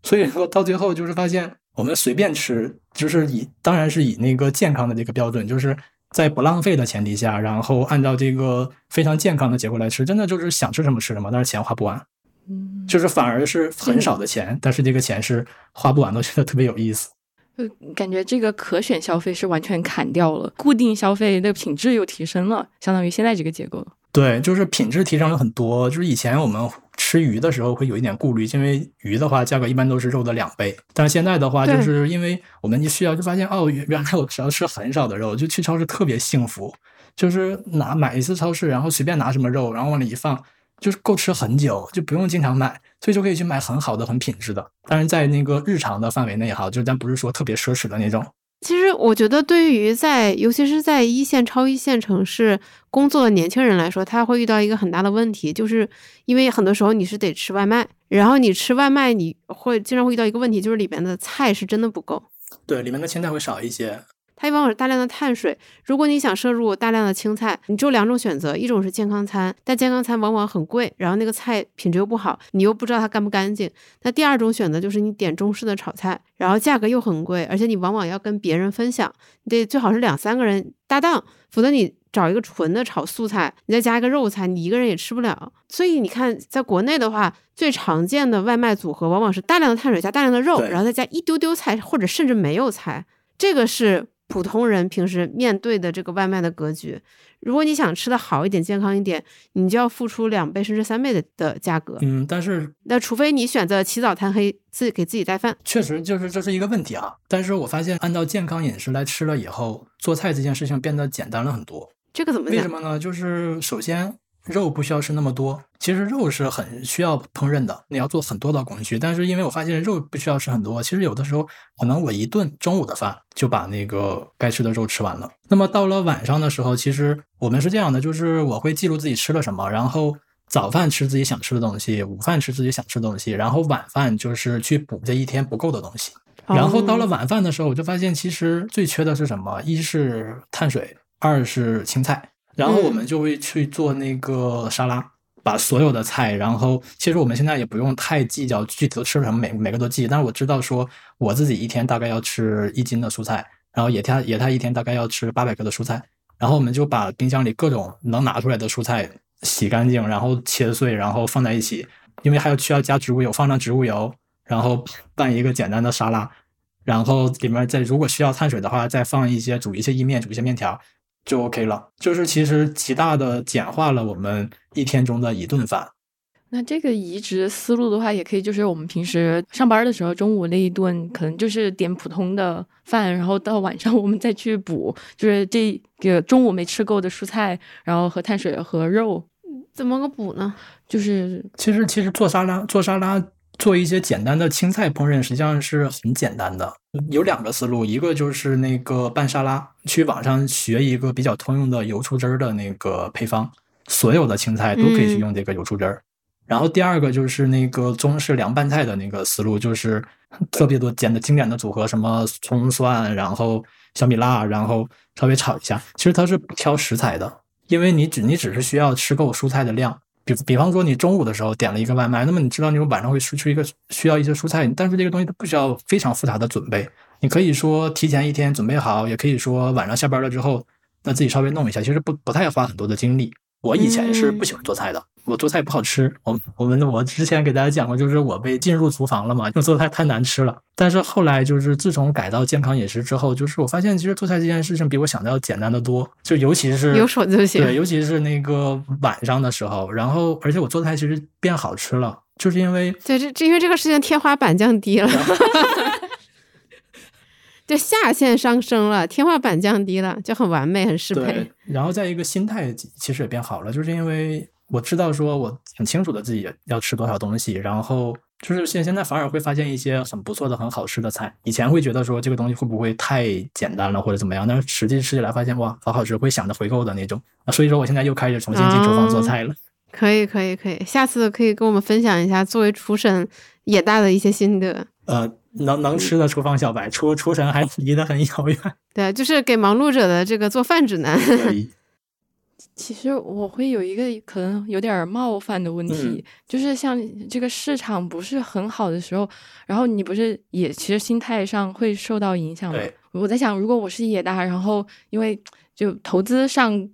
[0.04, 1.56] 所以说到最后就是发现。
[1.76, 5.76] 我们随便吃，就是以当然是以那个健康的这个标准，就是
[6.12, 12.02] 在不浪费的前提下，然后按照这个非常健康的结构来吃，真的就是想吃什么吃什么，但是钱花不完，
[12.50, 17.10] 嗯，就是反而是很少的钱，但是这个钱是花不完的，觉得特别有意思。
[17.58, 23.86] 就感觉这个可选消费是完全砍掉了，固定消费的品质又提升了，相当于现在这个结构。
[24.12, 25.90] 对，就是品质提升了很多。
[25.90, 30.78] 就是以前我们吃鱼的时候会有一点顾虑，因为鱼的话价格一般都是肉的两倍。
[30.94, 36.74] 但是现在的话，就是因为我们一需要就发现哦，原来我只要吃很少的肉，就去超市特别幸福。
[37.14, 40.42] 就是拿买一次超市，然后随便拿什么肉，然后往里一放，
[40.80, 44.66] 就是够吃很久，就不用经常买，所以就可以去买很好的、很品质的。
[44.88, 48.26] 当然在那个日常的范围内也好，就咱不是说特别奢侈的那种。
[48.62, 52.60] 其实我觉得，对于在尤其是在一线、超一线城市
[52.92, 55.90] 工作的年轻人来说，他会遇到一个很大的问题，就是
[56.26, 62.22] 因为很多时候你是得吃外卖，然后你吃外卖，你会经常会遇到一个问题，就是里面的菜是真的不够。
[62.68, 64.00] 对，里面的青菜会少一些。
[64.42, 65.56] 它往往是大量的碳水。
[65.86, 73.70] 如果你想摄入大量的青菜，你只有两种选择，一种是健康餐，但健康餐往往很贵，然后那个菜品质又不好，你又不知道它干不干净。
[74.02, 79.14] 那第二种选择就是你点中式的炒菜，然后价格又很贵，而且你往往要跟别人分享，
[79.44, 85.54] 你得最好是两三个人搭档，否则你找一个纯的炒素菜，你再加一个肉菜，你一个人也吃不了。
[85.70, 93.06] 所以你看，在国内的话，最常见的外卖组合往往是大量的碳水加大量的肉，然后再加一丢丢菜，或者甚至没有菜。
[93.38, 97.00] 这个是普通人平时面对的这个外卖的格局。
[97.42, 99.24] 如果你想吃的好一点、健康一点，
[99.54, 101.98] 你就要付出两倍甚至三倍的的价格。
[102.02, 105.58] 嗯，但是那除非你选择起早贪黑，自己给自己带饭。
[105.66, 107.16] 确实就是这是一个问题啊。
[107.28, 111.90] 但是我发现按照健康饮食来吃了以后，做菜这件事情变得简单了很多。
[112.14, 112.70] 这个怎么为什？
[112.70, 113.00] 么呢？
[113.00, 114.14] 就是首先
[114.46, 118.98] 肉不需要吃那么多，其实肉是很需要烹饪的，你要做很多道工序。
[118.98, 125.30] 但是因为我发现肉不需要吃很多，其实有的时候可能我一顿中午的饭就把那个该吃的肉吃完了。
[125.50, 130.16] 那么到了晚上的时候，其实我们是这样的，就是我会记录自己吃了什么，然后。
[130.48, 136.12] 早饭吃自己想吃的东西，午饭吃自己想吃的东西，然后晚饭就是去补这一天不够的东西。
[136.46, 139.62] 然后到了哦晚饭的时候，我就发现其实最缺的是什么？
[139.62, 142.32] 一是碳水，二是青菜。
[142.56, 145.04] 然后我们就会去做那个沙拉，
[145.44, 150.08] 把所有的菜，然后其实我们现在也不用太计较具体都吃什么，每每个都记。
[150.08, 150.88] 但是我知道说
[151.18, 156.02] 我自己一天大概要吃一斤的蔬菜，然后野太野太一天大概要吃八百克的蔬菜。
[156.38, 159.08] 然后我们就把冰箱里各种能拿出来的蔬菜
[159.44, 161.88] 洗干净，然后切碎，然后放在一起，
[162.24, 164.12] 因为还要需要加植物油，放上植物油，
[164.46, 164.84] 然后
[165.14, 166.28] 拌一个简单的沙拉，
[166.84, 170.80] 然后里面再如果需要碳水的话，再放一些煮一些意面，煮一些面条
[171.26, 171.90] 就 OK 了。
[172.00, 175.88] 就是其实极大的简化了我们一天中的一顿饭。
[176.54, 189.26] 那这个移植思路的话，也可以就是我们平时上班的时候，中午那一顿可能就是点普通的饭，然后到晚上我们再去补，就是这个中午没吃够的蔬菜，然后和碳水和肉，
[189.72, 190.54] 怎么个补呢？
[190.90, 193.26] 就是其实其实做沙拉做沙拉
[193.62, 196.74] 做一些简单的青菜烹饪，实际上是很简单的。
[197.12, 203.48] 有两个思路，一个就是那个拌沙拉，去网上学一个比较通用的油醋汁儿的那个配方，
[203.88, 206.02] 所有的青菜都可以去用这个油醋汁儿。
[206.48, 210.04] 然后第二个就是那个中式凉拌菜的那个思路，就是
[210.50, 214.90] 特别多简的经典的组合，什么葱蒜，然后小米辣，然后
[215.20, 215.80] 稍微炒一下。
[215.98, 217.32] 其实它是不挑食材的，
[217.68, 220.02] 因为你只你只是需要吃够蔬菜的量。
[220.46, 226.88] 比方说你中午的时候点了一个外卖，那么你知道你晚上会输出一个需要一些蔬菜，但是这个东西它不需要非常复杂的准备，
[227.20, 230.66] 你可以说提前一天准备好，也可以说晚上下班了之后，
[231.04, 233.32] 那自己稍微弄一下，其实不不太花很多的精力。
[233.62, 236.12] 我以前是不喜欢做菜的，我做菜不好吃。
[236.24, 240.58] 我我们我之前给大家讲过，就是我被进入厨房了嘛，因为做菜太难吃了。
[240.76, 255.10] 但是后来就是自从改到健康饮食之后，就是我发现其实做菜这件事情比我想的要简单的多，就尤其是有手就行对，尤其是那个晚上的时候，然后而且我做菜其实变好吃了，就是因为对，这这因为这个事情天花板降低了，
[257.68, 271.34] 就下限上升了，天花板降低了，就很完美，很适配。，然后再一个心态其实也变好了，就是因为我知道说我很清楚的自己要吃多少东西，然后就是现现在反而会发现一些很不错的、很好吃的菜。
[271.44, 277.22] 以前会觉得说这个东西会不会太简单了或者怎么样，但是实际吃起来发现哇，好好吃，会想着回购的那种。
[277.46, 279.54] 啊所以说我现在又开始重新进厨房做菜了。
[279.92, 283.28] 可以，可以，可以，下次可以跟我们分享一下作为厨神
[283.66, 284.88] 野大的一些心得。
[285.06, 288.58] 呃，能能吃的厨房小白，厨厨神还离得很遥远。
[288.94, 291.20] 对，就是给忙碌者的这个做饭指南。
[291.20, 291.70] 可以，
[292.76, 297.00] 其实我会有一个可能有点冒犯的问题，嗯就是像
[297.30, 299.30] 这个市场不是很好的时候，
[299.66, 302.80] 然后你不是也其实心态上会受到影响吗？
[303.12, 305.40] 我在想，如果我是野大，然后因为
[305.76, 306.90] 就投资上。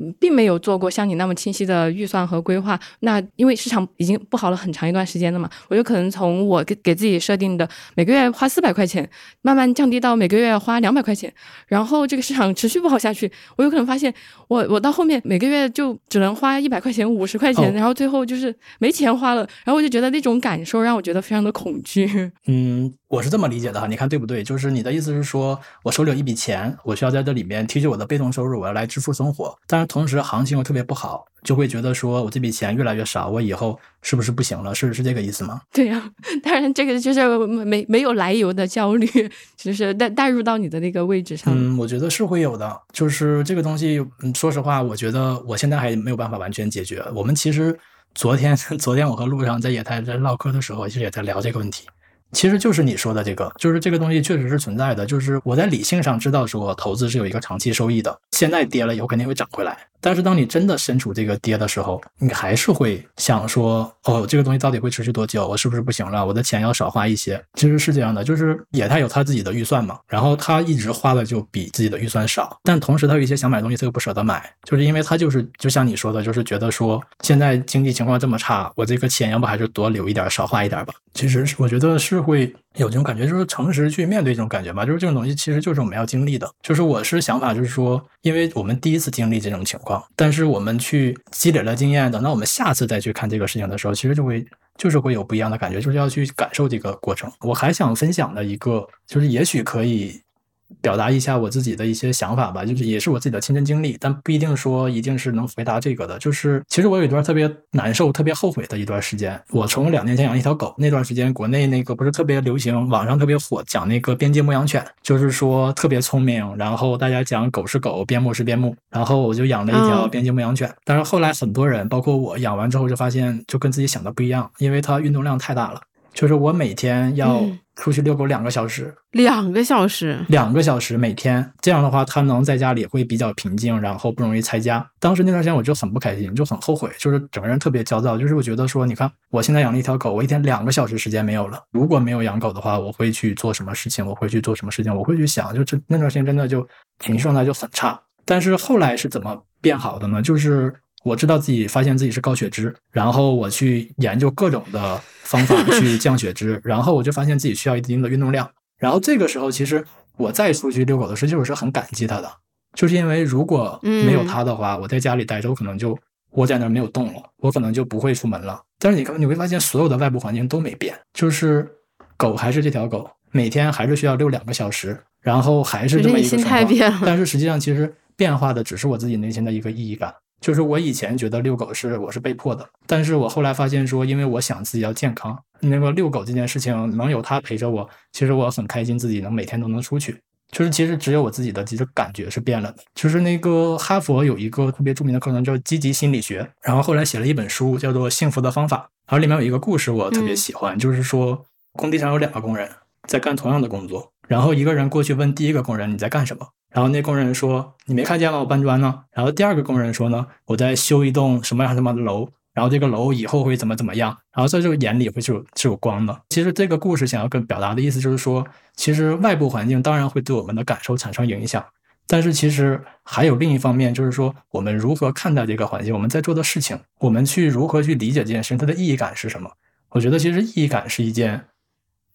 [0.00, 9.08] 嗯并没有做过像你那么清晰的预算和规划，那因为市场已经不好了很长一段时间了嘛，我就可能从我给给自己设定的每个月花四百块钱，
[9.42, 11.32] 慢慢降低到每个月花两百块钱，
[11.68, 14.12] 然后这个市场持续不好下去，我有可能发现
[14.48, 22.08] 我我到后面每个月就只能花一百块钱、五十块钱，哦然后最后就是没钱花了，然后我就觉得那种感受让我觉得非常的恐惧。
[22.46, 24.40] 嗯，我是这么理解的哈，你看对不对？
[24.44, 29.52] 就是你的意思是说，我手里有一笔钱，我需要在这里面提取我的被动收入，我要来支付生活。
[29.66, 34.72] 但是同时行情又特别不好，就会觉得说我这笔钱越来越少，我以后是不是不行了？
[34.72, 35.60] 是是这个意思吗？
[35.74, 36.08] 对呀、
[36.40, 39.08] 当然这个就是没没有来由的焦虑，
[39.56, 41.52] 就是带带入到你的那个位置上。
[41.52, 42.80] 嗯，我觉得是会有的。
[42.92, 47.04] 就是这个东西，嗯，说实话，我觉得我现在还没有办法完全解决。
[47.12, 47.76] 我们其实
[48.14, 51.88] 昨天 昨天我和路上在野台在唠嗑的时候，其实也在聊这个问题。
[52.32, 55.04] 其实就是你说的这个，就是这个东西确实是存在的。
[55.04, 59.76] 就是我在理性上知道说投资是有一个长期收益的，现在跌了以后肯定会涨回来。
[60.00, 65.46] 但是当你真的身处这个跌的时候，你还是会想说，哦，这个东西到底会持续多久？
[65.46, 66.24] 我是不是不行了？
[66.24, 67.42] 我的钱要少花一些。
[67.54, 80.94] 其实是这样的，就是也他有他自己的预算嘛，然后他一直花的就比自己的预算少，但同时他有一些想买东西他又不舍得买，就是因为他就是就像你说的，就是觉得说现在经济情况这么差，我这个钱要不还是多留一点，少花一点吧。
[81.12, 82.54] 其实我觉得是会。
[82.76, 84.86] 有这种感觉，就是诚实去面对这种感觉吧。
[84.86, 86.50] 就是这种东西，其实就是我们要经历的。
[86.62, 94.46] 就是我是想法，就是说，因为我们第一次经历这种情况，但是我们去积累了经验，等到我们下次再去看这个事情的时候，其实就会
[94.76, 97.30] 就是会有不一样的感觉，就是要去感受这个过程。
[97.40, 100.20] 我还想分享的一个，就是也许可以。
[100.80, 106.18] 表达一下我自己的一些想法吧，就是也是我自己的亲身经历，但不一定说一定是能回答这个的。
[106.18, 109.40] 就是其实我有一段特别难受、特别后悔的一段时间。
[109.50, 120.72] 我从两年前养一条狗，那段时间国内那个不是特别流行，网上特别火，讲那个边境牧羊犬，就是说特别聪明，然后大家讲狗是狗，边牧是边牧，然后我就养了一条边境牧羊犬。
[120.84, 125.80] 但是后来很多人，包括我养完之后就发现，就跟自己想的不一样，因为它运动量太大了。
[126.12, 127.40] 就是我每天要
[127.80, 131.50] 出去遛狗两个小时，两个小时，两个小时每天。
[131.62, 134.86] 这样的话，它能在家里会比较平静，然后不容易拆家。
[135.00, 138.18] 当时那段时间我就很不开心，就很后悔，就是整个人特别焦躁。
[138.18, 141.58] 就是我觉得说，你看我现在养了一条狗，我一天两个小时时间没有了。
[141.70, 144.06] 如果没有养狗的话，我会去做什么事情？
[144.06, 144.94] 我会去做什么事情？
[144.94, 146.66] 我会去想，就这那段时间真的就
[146.98, 147.98] 情绪状态就很差。
[148.26, 150.20] 但是后来是怎么变好的呢？
[150.20, 150.72] 就是。
[151.02, 158.48] 我知道自己发现自己是高血脂，然后我去研究各种的方法去 降血脂，然后我就发现自己需要一定的运动量。
[158.78, 159.84] 然后这个时候，其实
[160.16, 162.30] 我再出去遛狗的时候，其实我是很感激他的，
[162.74, 165.98] 就是因为如果没有他的话，我在家里待着，我可能就
[166.32, 168.60] 窝在那儿没有动了，我可能就不会出门了。
[168.78, 171.66] 但是你可能你会发现，所有的外部环境都没变，就是
[172.16, 176.64] 狗还是这条狗，每天还是需要遛两个小时，然后还是这么一个心态。
[177.04, 180.14] 但是实际上，其实变化的只是我自己内心的一个意义感。
[180.40, 190.16] 就是我以前觉得遛狗是我是被迫的，但是我后来发现说，因为我想自己要健康，那个遛狗这件事情能有它陪着我，其实我很开心，自己能每天都能出去。
[190.50, 192.78] 就是其实只有我自己的其实感觉是变了的。
[192.94, 202.68] 就是那个哈佛有一个特别著名的课程叫积极心理学，然后后来写了一本书叫做《幸福的方法》，然后里面有一个故事我特别喜欢，就是说工地上有两个工人
[203.10, 206.46] 在干同样的工作，然后一个人过去问第一个工人你在干什么？
[206.72, 208.38] 然后那工人说：“你没看见吗？
[208.38, 212.28] 我搬砖呢。”然后第二个工人说：“呢，我在修一栋什么样什么的楼。
[212.52, 214.16] 然后这个楼以后会怎么怎么样？
[214.32, 216.16] 然后在这个眼里会是有是有光的。
[216.28, 218.46] 其实这个故事想要跟表达的意思就是说，
[218.76, 221.64] 其实外部环境当然会对我们的感受产生影响，
[222.06, 229.50] 但是其实还有另一方面，就是说我们如何看待这个环境，我们在做的事情，我们去如何去理解这件事情，它的意义感是什么？
[229.88, 231.46] 我觉得其实意义感是一件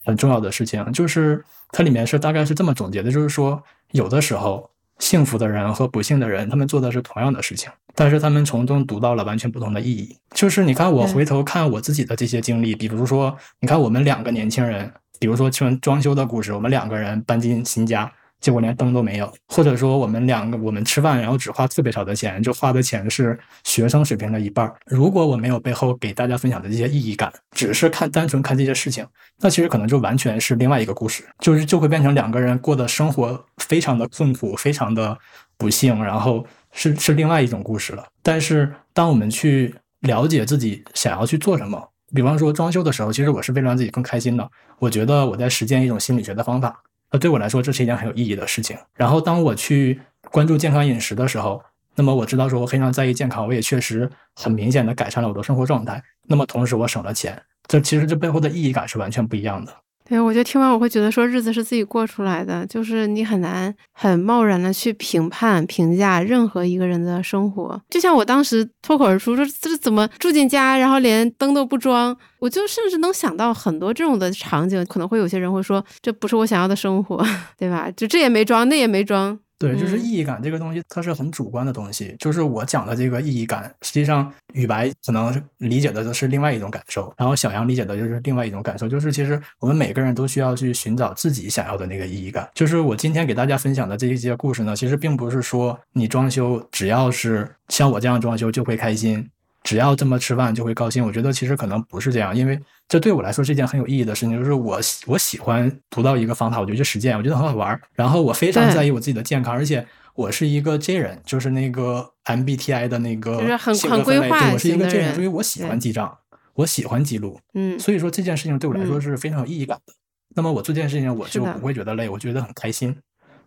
[0.06, 3.62] 很重要的事情，就是它里面是大概是这么总结的，就是说。
[3.92, 10.18] 有的时候，幸福的人和不幸的人，他们做的是同样的事情，但是他们从中读到了完全不同的意义。
[10.32, 18.12] 就是你看，我回头看我自己的这些经历，比如说，你看我们两个年轻人，比如说装装修的故事，我们两个人搬进新家。
[18.42, 24.72] 结果连灯都没有，或者说我们两个我们吃饭，然后只花特别少的钱，就花的钱是学生水平的一半。
[24.86, 29.06] 如果我没有背后给大家分享的这些意义感，只是看单纯看这些事情，
[29.40, 35.18] 那其实可能就完全是另外一个故事，就是就会变成两个人过的生活非常的痛苦，非常的
[35.58, 38.06] 不幸，然后是是另外一种故事了。
[38.22, 44.48] 但是当我们去了解自己想要去做什么，比方说装修的时候，其实我是为了让自己更开心的。
[44.78, 46.84] 我觉得我在实践一种心理学的方法。
[47.18, 48.78] 对我来说，这是一件很有意义的事情。
[48.96, 50.02] 然后，当我去
[50.32, 51.62] 关注健康饮食的时候，
[51.96, 56.02] 那么我知道说我非常在意健康，我也确实很明显的改善了我的生活状态。
[56.28, 59.74] 那么，同时我省了钱，这其实这背后的意义感是完全不一样的。
[60.08, 67.82] 对，我觉得听完我会觉得说日子是自己过出来的，就是你很难很贸然的去评判、评价任何一个人的生活。
[67.90, 77.26] 就像我当时脱口而出说这怎么住进家，然后连灯都不装，我就甚至能想到很多这种的场景，可能会有些人会说这不是我想要的生活，
[77.58, 77.90] 对吧？
[77.98, 79.40] 就这也没装，那也没装。
[79.58, 82.14] 对，就是意义感这个东西，它是很主观的东西。
[82.20, 88.88] 就是我讲的这个意义感，实际上雨白可能理解的都是另外一种感受，然后小杨理解的就是另外一种感受。
[88.90, 92.50] 就是其实我们每个人都需要去寻找自己想要的那个意义感。
[92.54, 99.30] 就是我今天给大家分享的这一些故事呢，其实并不是说你装修只要是像我这样装修就会开心。
[99.66, 102.58] 只要这么吃饭就会高兴，我觉得其实可能不是这样，因为
[102.88, 107.78] 这对我来说是一件很有意义的事情，就是我我喜欢读到一个方法，我就去实践，我觉得很好玩。
[107.96, 116.16] 然后我非常在意我自己的健康，而且我是一个 J 人，就是那个 MBTI 的那个很很规划对，我是一个 J 人，所以我喜欢记账，
[116.54, 117.40] 我喜欢记录。
[117.56, 119.94] 嗯，所以说这件事情对我来说是非常有意义感的。
[120.36, 122.96] 那么我做这件事情我就不会觉得累，我觉得很开心。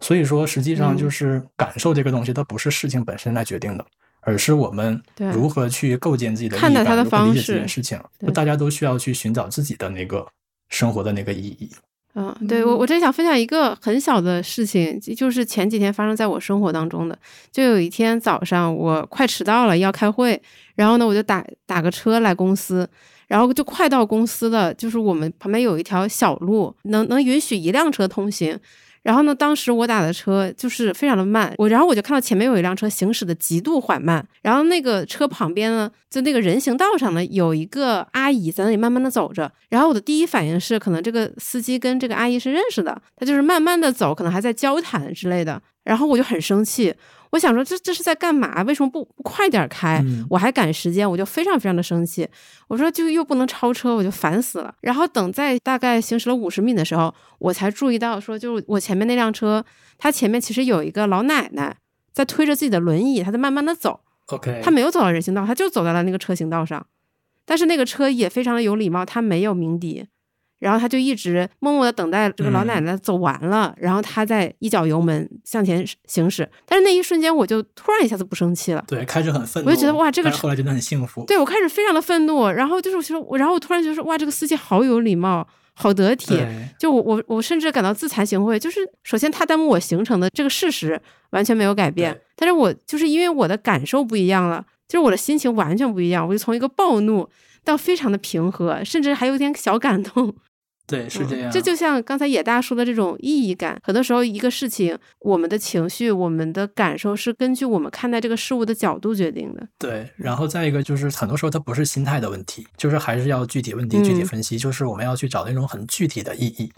[0.00, 3.84] 所以说，实际上就嗯是感受这个东西，它不是事情本身来决定的，
[4.29, 5.03] 而是我们
[5.33, 7.99] 如何去构建自己的意义看待它的感如何理解方式这件事情。
[8.18, 10.26] 对大家都需要去寻找自己的那个
[10.68, 11.70] 生活的那个意义。
[12.14, 17.18] 嗯，对我我真想分享一个很小的事情，就是前几天发生在我生活当中的。
[17.51, 20.39] 就有一天早上，我快迟到了要开会，
[20.74, 22.87] 然后呢，我就打打个车来公司，
[23.29, 28.59] 然后就快到公司了，就是我们旁边有一条小路，能能允许一辆车通行。
[29.09, 46.94] 然后呢，当时我打的车就是非常的慢，我然后我就看到前面有一辆车行驶的极度缓慢，然后那个车旁边呢，就那个人行道上呢，有一个阿姨在那里慢慢的走着，然后我的第一反应是，可能这个司机跟这个阿姨是认识的，他就是慢慢的走，可能还在交谈之类的，然后我就很生气，
[47.31, 48.62] 我想说这这是在干嘛？
[48.62, 50.01] 为什么不不快点开？
[50.05, 52.29] 嗯我还赶时间，我就非常非常的生气。
[52.68, 54.74] 我说就又不能超车，我就烦死了。
[54.81, 59.64] 然后等在大概行驶了五十米的时候，我才注意到说，就是我前面那辆车，
[59.99, 61.76] 它前面其实有一个老奶奶
[62.12, 66.87] 在推着自己的轮椅，她在慢慢的走，OK，她没有走到人行道，她就走在了那个车行道上。
[67.45, 70.07] 但是那个车也非常的有礼貌，它没有鸣笛，
[70.59, 76.48] 然后他就一直默默的等待这个老奶奶走完了，然后他再一脚油门向前行驶。
[76.66, 78.84] 但是那一瞬间，我就突然一下子不生气了。
[78.86, 81.24] 对，开始很愤怒，我就觉得哇这个但是后来觉得很幸福。
[81.26, 86.36] 对我开始非常的愤怒，然后就是我觉得我，然后我突然觉得说，哇，这个司机好有礼貌，好得体。
[86.78, 91.00] 就我我我甚至感到自惭形秽，就是首先他耽误我行程的这个事实
[91.30, 97.28] 完全没有改变，但是我就是因为我的感受不一样了，就是我的心情完全不一样，我就从一个暴怒
[97.64, 100.34] 到非常的平和，甚至还有点小感动。
[100.89, 101.51] 对，是这样。
[101.53, 109.68] 这就像刚才野大说的这种意义感，很多时候一个事情，我们的情绪、我们的感受是根据我们看待这个事物的角度决定的。
[109.78, 116.72] 对，然后再一个就是，很多时候它不是心态的问题，就是还是要具体问题具体嗯分析，就是我们要去找那种很具体的意义。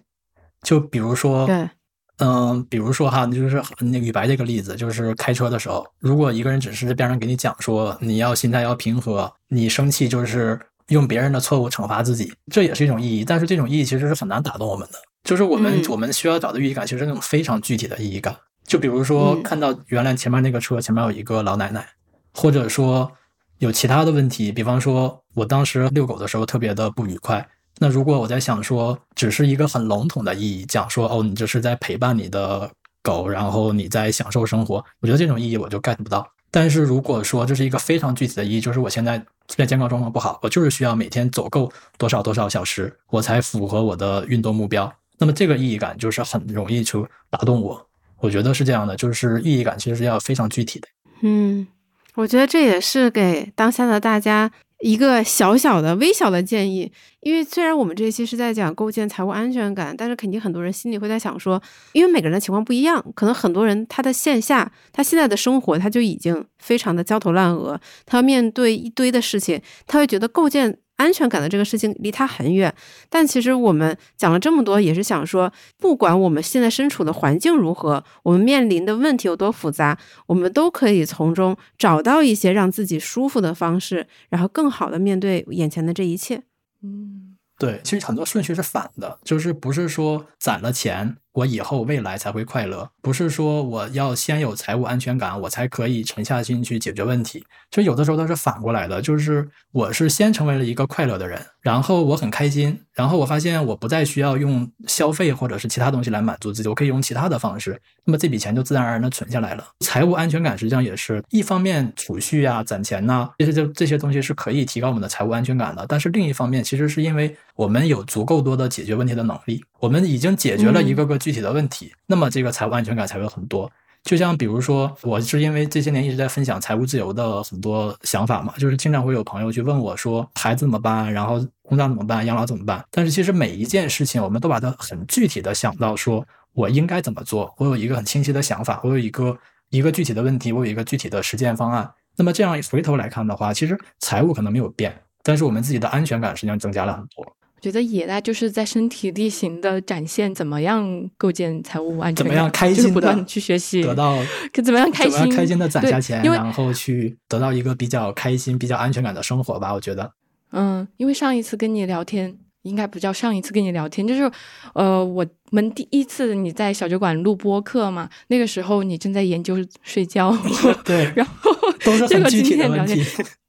[0.63, 1.71] 就比如说，对，
[2.19, 14.99] 嗯，比如说哈，就是那个雨白这个例子，就是开车的时候，如果一个人只是边上给你讲说你要心态要平和，你生气就是用别人的错误惩罚自己，这也是一种意义，但是这种意义其实是很难打动我们的。
[15.24, 18.36] 就是我们、嗯我们需要找的意义感，其实是那种非常具体的意义感。
[18.66, 21.86] 就比如说嗯看到原来前面那个车前面有一个老奶奶，
[22.32, 23.11] 或者说
[23.59, 27.47] 有其他的问题，比方说我当时遛狗的时候特别的不愉快。
[27.78, 32.70] 那如果我在想说，只是一个很笼统的意义，讲说哦，你这是在陪伴你的
[33.03, 36.26] 狗，然后你在享受生活，我觉得这种意义我就 get 不到。
[36.51, 39.15] 但是如果说这是一个非常具体的意义，就是我现在
[39.49, 44.93] 现在健康状况不好，我就是需要每天走够多少多少小时，我才符合我的运动目标。
[45.19, 46.99] 那么这个意义感就是很容易去
[47.29, 47.87] 打动我。
[48.19, 50.89] 我觉得是这样的，就是意义感其实是要非常具体的。
[51.23, 51.67] 嗯，
[52.15, 54.51] 我觉得这也是给当下的大家
[54.83, 56.91] 一个小小的、微小的建议。
[57.20, 61.62] 因为虽然我们这期是在讲构建财务安全感，但是肯定很多人心里会在想说，
[61.93, 70.78] 因为每个人的情况不一样，可能很多人他的线下他现在的生活他就已经非常的焦头烂额，他要面对一堆的事情，他会觉得构建。
[71.01, 72.73] 安全感的这个事情离他很远，
[73.09, 86.43] 但其实我们讲了这么多，也是想说，不管我们现在身处的环境如何，我们面临的问题有多复杂，我们都可以从中找到一些让自己舒服的方式，然后更好的面对眼前的这一切。
[86.83, 97.45] 嗯，对，其实很多顺序是反的，就是不是说攒了钱，我以后未来才会快乐，不是说我要先有财务安全感，我才可以沉下心去解决问题。
[97.70, 109.64] 其实有的时候它是反过来的，就是我是先成为了一个快乐的人，然后我很开心，然后我发现我不再需要用消费或者是其他东西来满足自己，我可以用其他的方式，那么这笔钱就自然而然的存下来了。
[109.81, 123.71] 财务安全感实际上也是一方面储蓄啊、攒钱呐、这些就这些东西是可以提高我们的财务安全感的，但是另一方面其实是因为我们有足够多的解决问题的能力，我们已经解决了一个个具体的问题，那么这个财务安全感才会很多。
[124.03, 132.83] 就像比如说，我是因为这些年一直在分享财务自由的很多想法嘛，就是经常会有朋友去问我说，孩子怎么办，然后工作怎么办，养老怎么办？
[132.91, 139.37] 但是其实每一件事情，我们都把它很具体的想到说，我应该怎么做，我有一个很清晰的想法，我有一个
[139.68, 141.93] 一个具体的问题，我有一个具体的实践方案。
[142.16, 147.37] 那么这样回头来看的话，其实财务可能没有变，但是我们自己的安全感实际上增加了很多。
[147.61, 154.17] 我觉得野大就是在身体力行的展现怎么样构建财务安全感，怎么样开就是心的不断去学习，得到
[154.51, 159.75] 可怎么样开怎么样心，开心的攒下钱，然后去得到一个比较开心、比较安全感的生活吧。
[159.75, 160.11] 我觉得，
[160.53, 164.33] 嗯，因为上一次跟你聊天，应该不叫上一次跟你聊天，就是
[164.73, 170.34] 呃，我们第一次你在小酒馆录播客嘛，那个时候你正在研究睡觉，
[170.83, 171.53] 对，然后
[171.84, 173.05] 都是很具体的问题。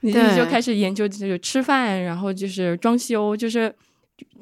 [0.00, 3.74] 你对就开始研究这个吃饭，然后就是装修，就是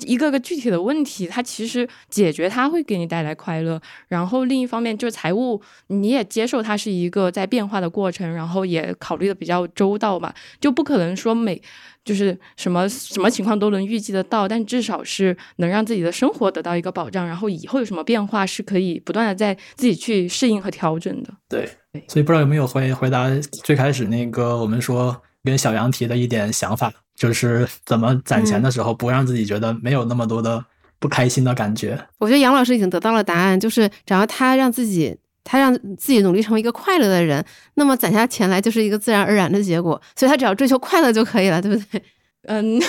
[0.01, 3.81] 一个个具体的问题，它其实解决它会给你带来快乐。
[4.09, 11.61] 然后另一方面，就是财务，你也接受它是一个在变化的过程，然后也考虑的比较周到嘛，就不可能说每
[12.05, 17.27] 就是什么什么情况都能预计得到，但至少是能让自己的生活得到一个保障。
[17.27, 21.35] 然后以后有什么变化，是可以不断的在自己去适应和调整的。
[21.49, 21.69] 对，
[22.09, 23.29] 所以不知道有没有回回答
[23.63, 26.93] 最开始那个我们说跟小杨提的一点想法。
[27.15, 30.65] 就是怎么攒钱的时候，不让自己觉得没有那么多的
[31.01, 31.99] 不开心的感觉。
[32.19, 37.45] 我觉得杨老师已经得到了答案，就是只要他让自己，他让自己努力成为一个快乐的人，
[37.75, 40.01] 那么攒下钱来就是一个自然而然的结果。
[40.15, 42.03] 所以他只要追求快乐就可以了，对不对？
[42.43, 42.81] 嗯。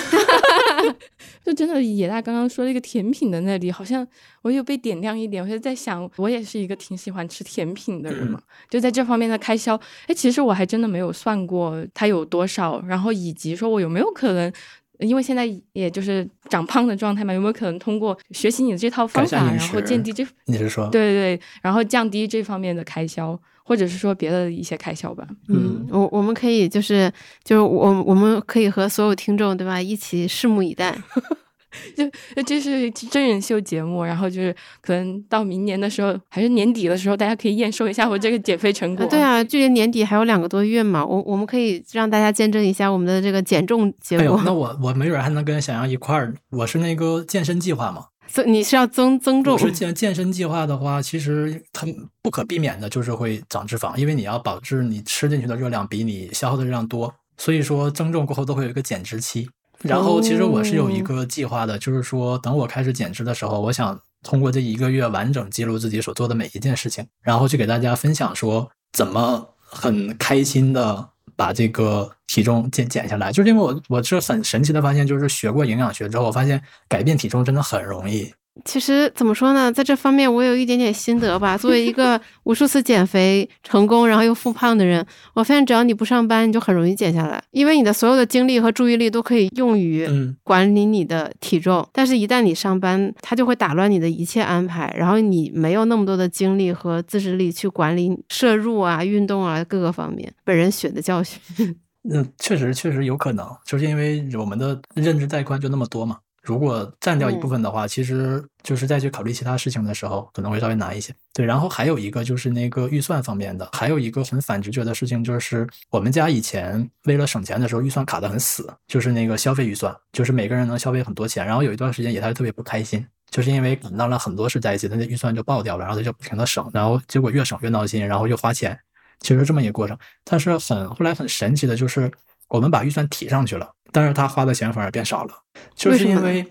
[1.44, 4.06] 就真的野大刚刚说那个甜品的那里，好像
[4.42, 5.42] 我有被点亮一点。
[5.42, 9.74] 我就在想，我也是一个挺喜欢吃甜品的人嘛，就在这方面的开销，
[10.06, 14.52] 哎，其实我还真的没有算过它有多少，然后以及说我有没有可能，
[14.98, 23.40] 因为现在也就是长胖的状态嘛，有没有可能通过学习你的这套方法，然后降低这你是说对对对，然后降低这方面的开销。
[23.70, 25.24] 或者是说别的一些开销吧。
[25.46, 27.08] 嗯，我我们可以就是
[27.44, 30.92] 就是我我们可以和所有听众对吧一起拭目以待。
[31.96, 39.06] 就这是真人秀节目，然后就是可能到明年的时候还是年底的时候，大家可以验收一下我这个减肥成果。
[39.06, 44.22] 对啊，距离年底还有两个多月嘛，我我们可以让大家见证一下我们的这个减重结果。
[44.22, 46.34] 哎呦，那我我没准还能跟小杨一块儿。
[46.50, 48.06] 我是那个健身计划嘛。
[48.32, 49.58] 增你是要增增重？
[49.58, 51.86] 是健健身计划的话，其实它
[52.22, 59.48] 不可避免的就是会长脂肪，因为你要保证，你吃进去的热量比你消耗的热量多，所以说增重过后都会有一个减脂期。
[59.82, 71.08] 然后其实我是有一个计划的，就是说等我开始减脂的时候，我想通过这一个月完整记录自己所做的每一件事情，然后去给大家分享说怎么很开心的
[71.40, 73.32] 把这个体重减减下来。
[73.32, 78.30] 就是因为我我是很神奇的发现，就是学过营养学之后，我发现改变体重真的很容易。
[78.64, 81.56] 其实怎么说呢，在这方面我有一点点心得吧。
[81.56, 85.04] 作为一个 无数次减肥成功，然后又复胖的人，
[85.34, 90.06] 我发现只要你不上班，你就很容易减下来，因为你的所有的精力和注意力都可以用于
[90.42, 91.88] 管理你的体重。
[91.92, 100.30] 但是，一旦你上班，它就会打乱你的一切安排，然后你没有那么多的精力和自制力去管理摄入啊、运动啊各个方面。
[100.44, 101.40] 本人血的教训。
[102.10, 106.16] 嗯，确实确实有可能，就是因为我们的认知带宽就那么多嘛。
[106.42, 111.14] 如果占掉一部分的话，其实就是再去考虑其他事情的时候，可能会稍微难一些。
[111.34, 121.44] 对，然后还有一个就是那个预算方面的，还有一个很反直觉的事情，就是我们家以前为了省钱的时候，预算卡得很死，就是那个消费预算，就是每个人能消费很多钱。
[121.46, 128.78] 然后有一段时间也他特别不开心，就是因为赶到了很多事在一起，他的预算就爆掉了，然后他就不停的省，然后结果越省越闹心，然后又花钱，
[129.20, 129.96] 其实这么一个过程。
[130.24, 132.10] 但是很后来很神奇的就是，
[132.48, 133.70] 我们把预算提上去了。
[133.92, 135.34] 但是他花的钱反而变少了，
[135.74, 136.46] 就是因为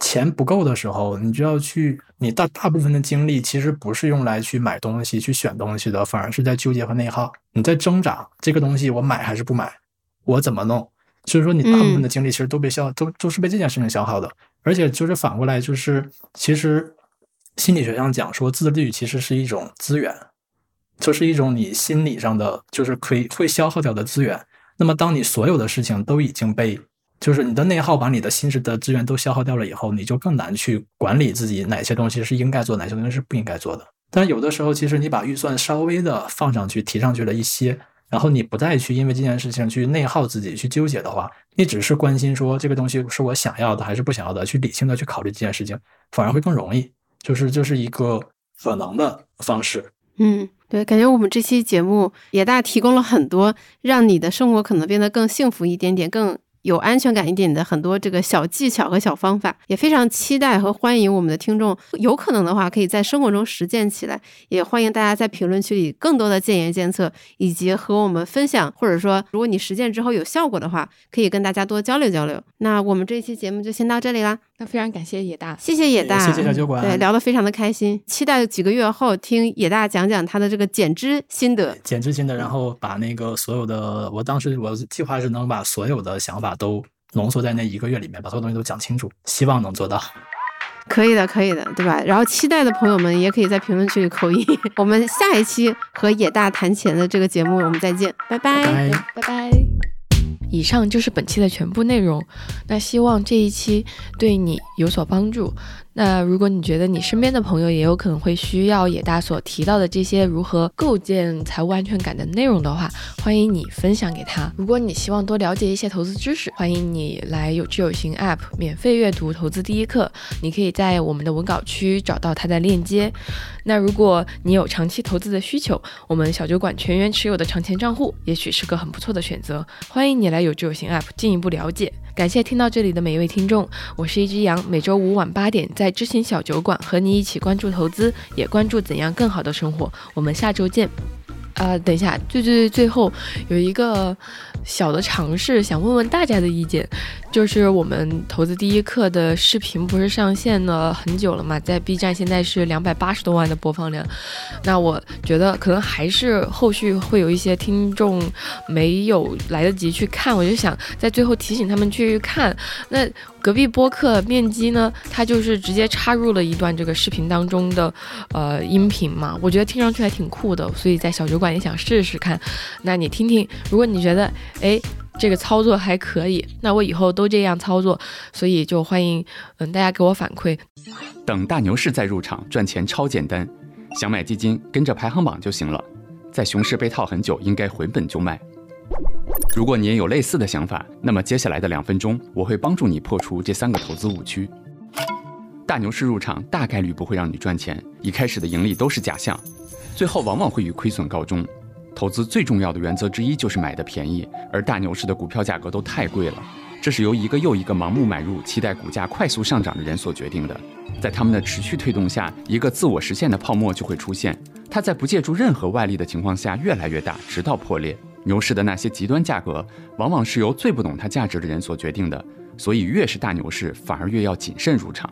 [0.00, 7.32] 钱不够的时候，你就要去，你大大部分的精力其实不是用来去买东西、去选东西的，反而是在纠结和内耗。
[7.52, 9.72] 你在挣扎，这个东西我买还是不买，
[10.24, 10.90] 我怎么弄？
[11.26, 14.30] 所以说，你大部分的精力其实都被消，都都是被这件事情消耗的。
[14.62, 16.94] 而且就是反过来，就是其实
[17.56, 20.14] 心理学上讲说，自律其实是一种资源，
[20.98, 24.38] 就是一种你心理上的，就是可以会消耗掉的资源。
[24.76, 26.78] 那么，当你所有的事情都已经被，
[27.20, 33.86] 就是你的内耗把你的心智的资源都消耗掉了以后，你就更难去管理自己哪些东西是应该做，哪些东西是不应该做的。
[34.10, 37.78] 但有的时候，其实你把预算稍微的放上去，提上去了一些，
[38.08, 45.78] 然后你不再去因为这件事情去内耗自己，去纠结的话，你只是关心说这个东西是我想要的还是不想要的，去理性的去考虑这件事情，
[46.10, 46.92] 反而会更容易。
[47.22, 48.20] 就是这是一个
[48.60, 49.84] 可能的方式。
[50.18, 50.48] 嗯。
[50.68, 56.36] 对，感觉我们这期节目也大提供了很多，让你的生活可能变得更幸福一点点，更。
[56.64, 64.18] 有安全感一点的很多这个小技巧和小方法，也非常期待和欢迎我们的听众，有可能的话可以在生活中实践起来。
[64.48, 72.42] 也欢迎大家在评论区里更多的建言监测，以及和我们分享，或者说如果你实践之后有效果的话，可以跟大家多交流交流。
[72.58, 74.38] 那我们这一期节目就先到这里啦。
[74.56, 78.00] 那非常感谢野大，谢谢野大，谢谢小酒馆，对，聊得非常的开心。
[78.06, 86.53] 期待几个月后听野大讲讲他的这个减脂心得，减脂心得，然后把那个所有的，我当时我计划是能把所有的想法。
[86.56, 90.02] 都浓缩在那一个月里面，把所有东西都讲清楚，希望能做到。
[90.86, 92.02] 可以的，可以的，对吧？
[92.04, 94.44] 然后期待的朋友们也可以在评论区里扣一。
[94.76, 99.50] 我们下一期和野大谈钱的这个节目，我们再见，拜拜，拜拜。
[100.50, 102.22] 以上就是本期的全部内容。
[102.68, 103.84] 那希望这一期
[104.18, 105.52] 对你有所帮助。
[105.96, 112.90] 那如果你觉得你身边的朋友也有可能会需要野大所提到的这些如何构建财务安全感的内容的话，
[113.22, 114.52] 欢迎你分享给他。
[114.56, 120.10] 如果你希望多了解一些投资知识，欢迎你来有知有行 App 免费阅读《投资第一课》，
[120.42, 123.12] 你可以在我们的文稿区找到它的链接。
[123.62, 129.64] 那如果你有长期投资的需求，我们小酒馆全员持有的长钱账户也许是个很不错的选择。
[129.88, 131.92] 欢迎你来有知有行 App 进一步了解。
[132.14, 139.92] 感谢听到这里的每一位听众，我是一只羊，每周五晚八点在知行小酒馆和你一起关注投资，也关注怎样更好的生活。
[140.14, 140.88] 我们下周见。
[141.54, 143.12] 呃，等一下，最最最后
[143.48, 144.16] 有一个
[144.64, 146.86] 小的尝试，想问问大家的意见。
[147.30, 154.06] 就是我们投资第一课的视频不是上线了很久了嘛，在 B 站现在是两百八十多万的播放量。
[154.62, 158.22] 那我觉得可能还是后续会有一些听众
[158.68, 162.56] 没有来得及去看，我就想在最后提醒他们去看。
[162.88, 163.04] 那
[163.44, 167.92] 隔壁播客面基呢，它就是直接插入了一段这个视频当中的
[168.32, 172.40] 呃音频嘛，我觉得听上去还挺酷的，所以在小酒馆也想试试看。
[172.80, 174.80] 那你听听，如果你觉得哎。
[175.16, 177.96] 这个操作还可以，那我以后都这样操作，
[178.32, 179.24] 所以就欢迎
[179.58, 180.58] 嗯大家给我反馈。
[181.24, 183.48] 等大牛市再入场，赚钱超简单。
[183.94, 185.80] 想买基金，跟着排行榜就行了。
[186.32, 188.40] 在熊市被套很久，应该回本就卖。
[189.56, 194.48] 如果你也有类似的想法，那么接下来的两分钟，我会帮助你破除这三个投资误区。
[195.66, 199.38] 大牛市入场大概率不会让你赚钱，一开始的盈利都是假象，
[199.94, 201.46] 最后往往会以亏损告终。
[201.94, 206.42] 投资最重要的原则之一就是买的便宜，而大牛市的股票价格都太贵了，
[206.82, 210.60] 这是由一个又一个盲目买入、期待股价快速上涨的人所决定的。
[211.00, 214.36] 在他们的持续推动下，一个自我实现的泡沫就会出现，
[214.68, 217.96] 它在不借助任何外力的情况下越来越大，直到破裂。
[218.24, 219.64] 牛市的那些极端价格，
[219.98, 222.24] 往往是由最不懂它价值的人所决定的，
[222.56, 225.08] 所以越是大牛市，反而越要谨慎入场。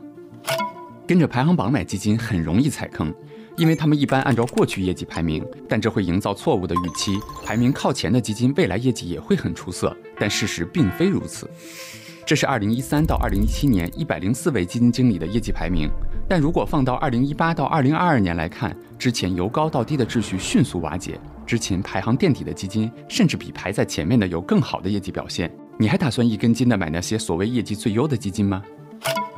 [1.06, 3.14] 跟着排行榜买基金很容易踩坑。
[3.58, 7.18] 因为他们一般按照过去业绩排名，但这会营造错误的预期。
[7.44, 11.46] 排名靠前的基金未来业绩也会很出色，但事实并非如此。
[12.24, 15.90] 这是2013到2017年104位基金经理的业绩排名，
[16.26, 21.20] 但如果放到2018到2022年来看，之前由高到低的秩序迅速瓦解。
[21.52, 25.54] 之前排行垫底的基金，甚至比排在前面的有更好的业绩表现。
[25.76, 28.62] 你还打算一根筋的买那些所谓业绩最优的基金吗？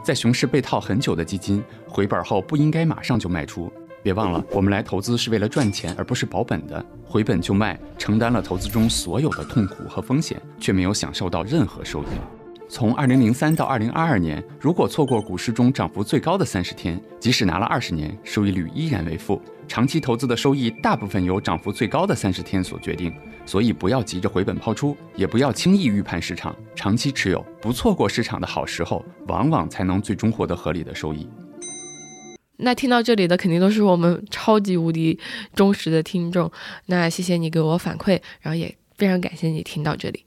[0.00, 3.68] 在熊市被套很久的基金，回本后不应该马上就卖出。
[4.00, 6.86] 别忘了，我们来投资是为了赚钱，而不是保本的。
[7.04, 12.06] 回本就卖，承担了投资中所有的痛苦和风险，却没有享受到任何收益。
[12.68, 19.42] 从二零零三到二零二二年，如果错过股市中涨幅最高的三十天，即使拿了二十年，收益率依然为负。
[19.66, 23.12] 长期投资的收益大部分由涨幅最高的三十天所决定，
[23.44, 26.54] 所以不要急着回本抛出，也不要轻易预判市场。
[26.74, 31.28] 长期持有，不错过市场的好时候，往往才能最终获得合理的收益。
[32.56, 35.18] 那听到这里的肯定都是我们超级无敌
[35.54, 36.50] 忠实的听众，
[36.86, 40.24] 那谢谢你给我反馈，然后也非常感谢你听到这里。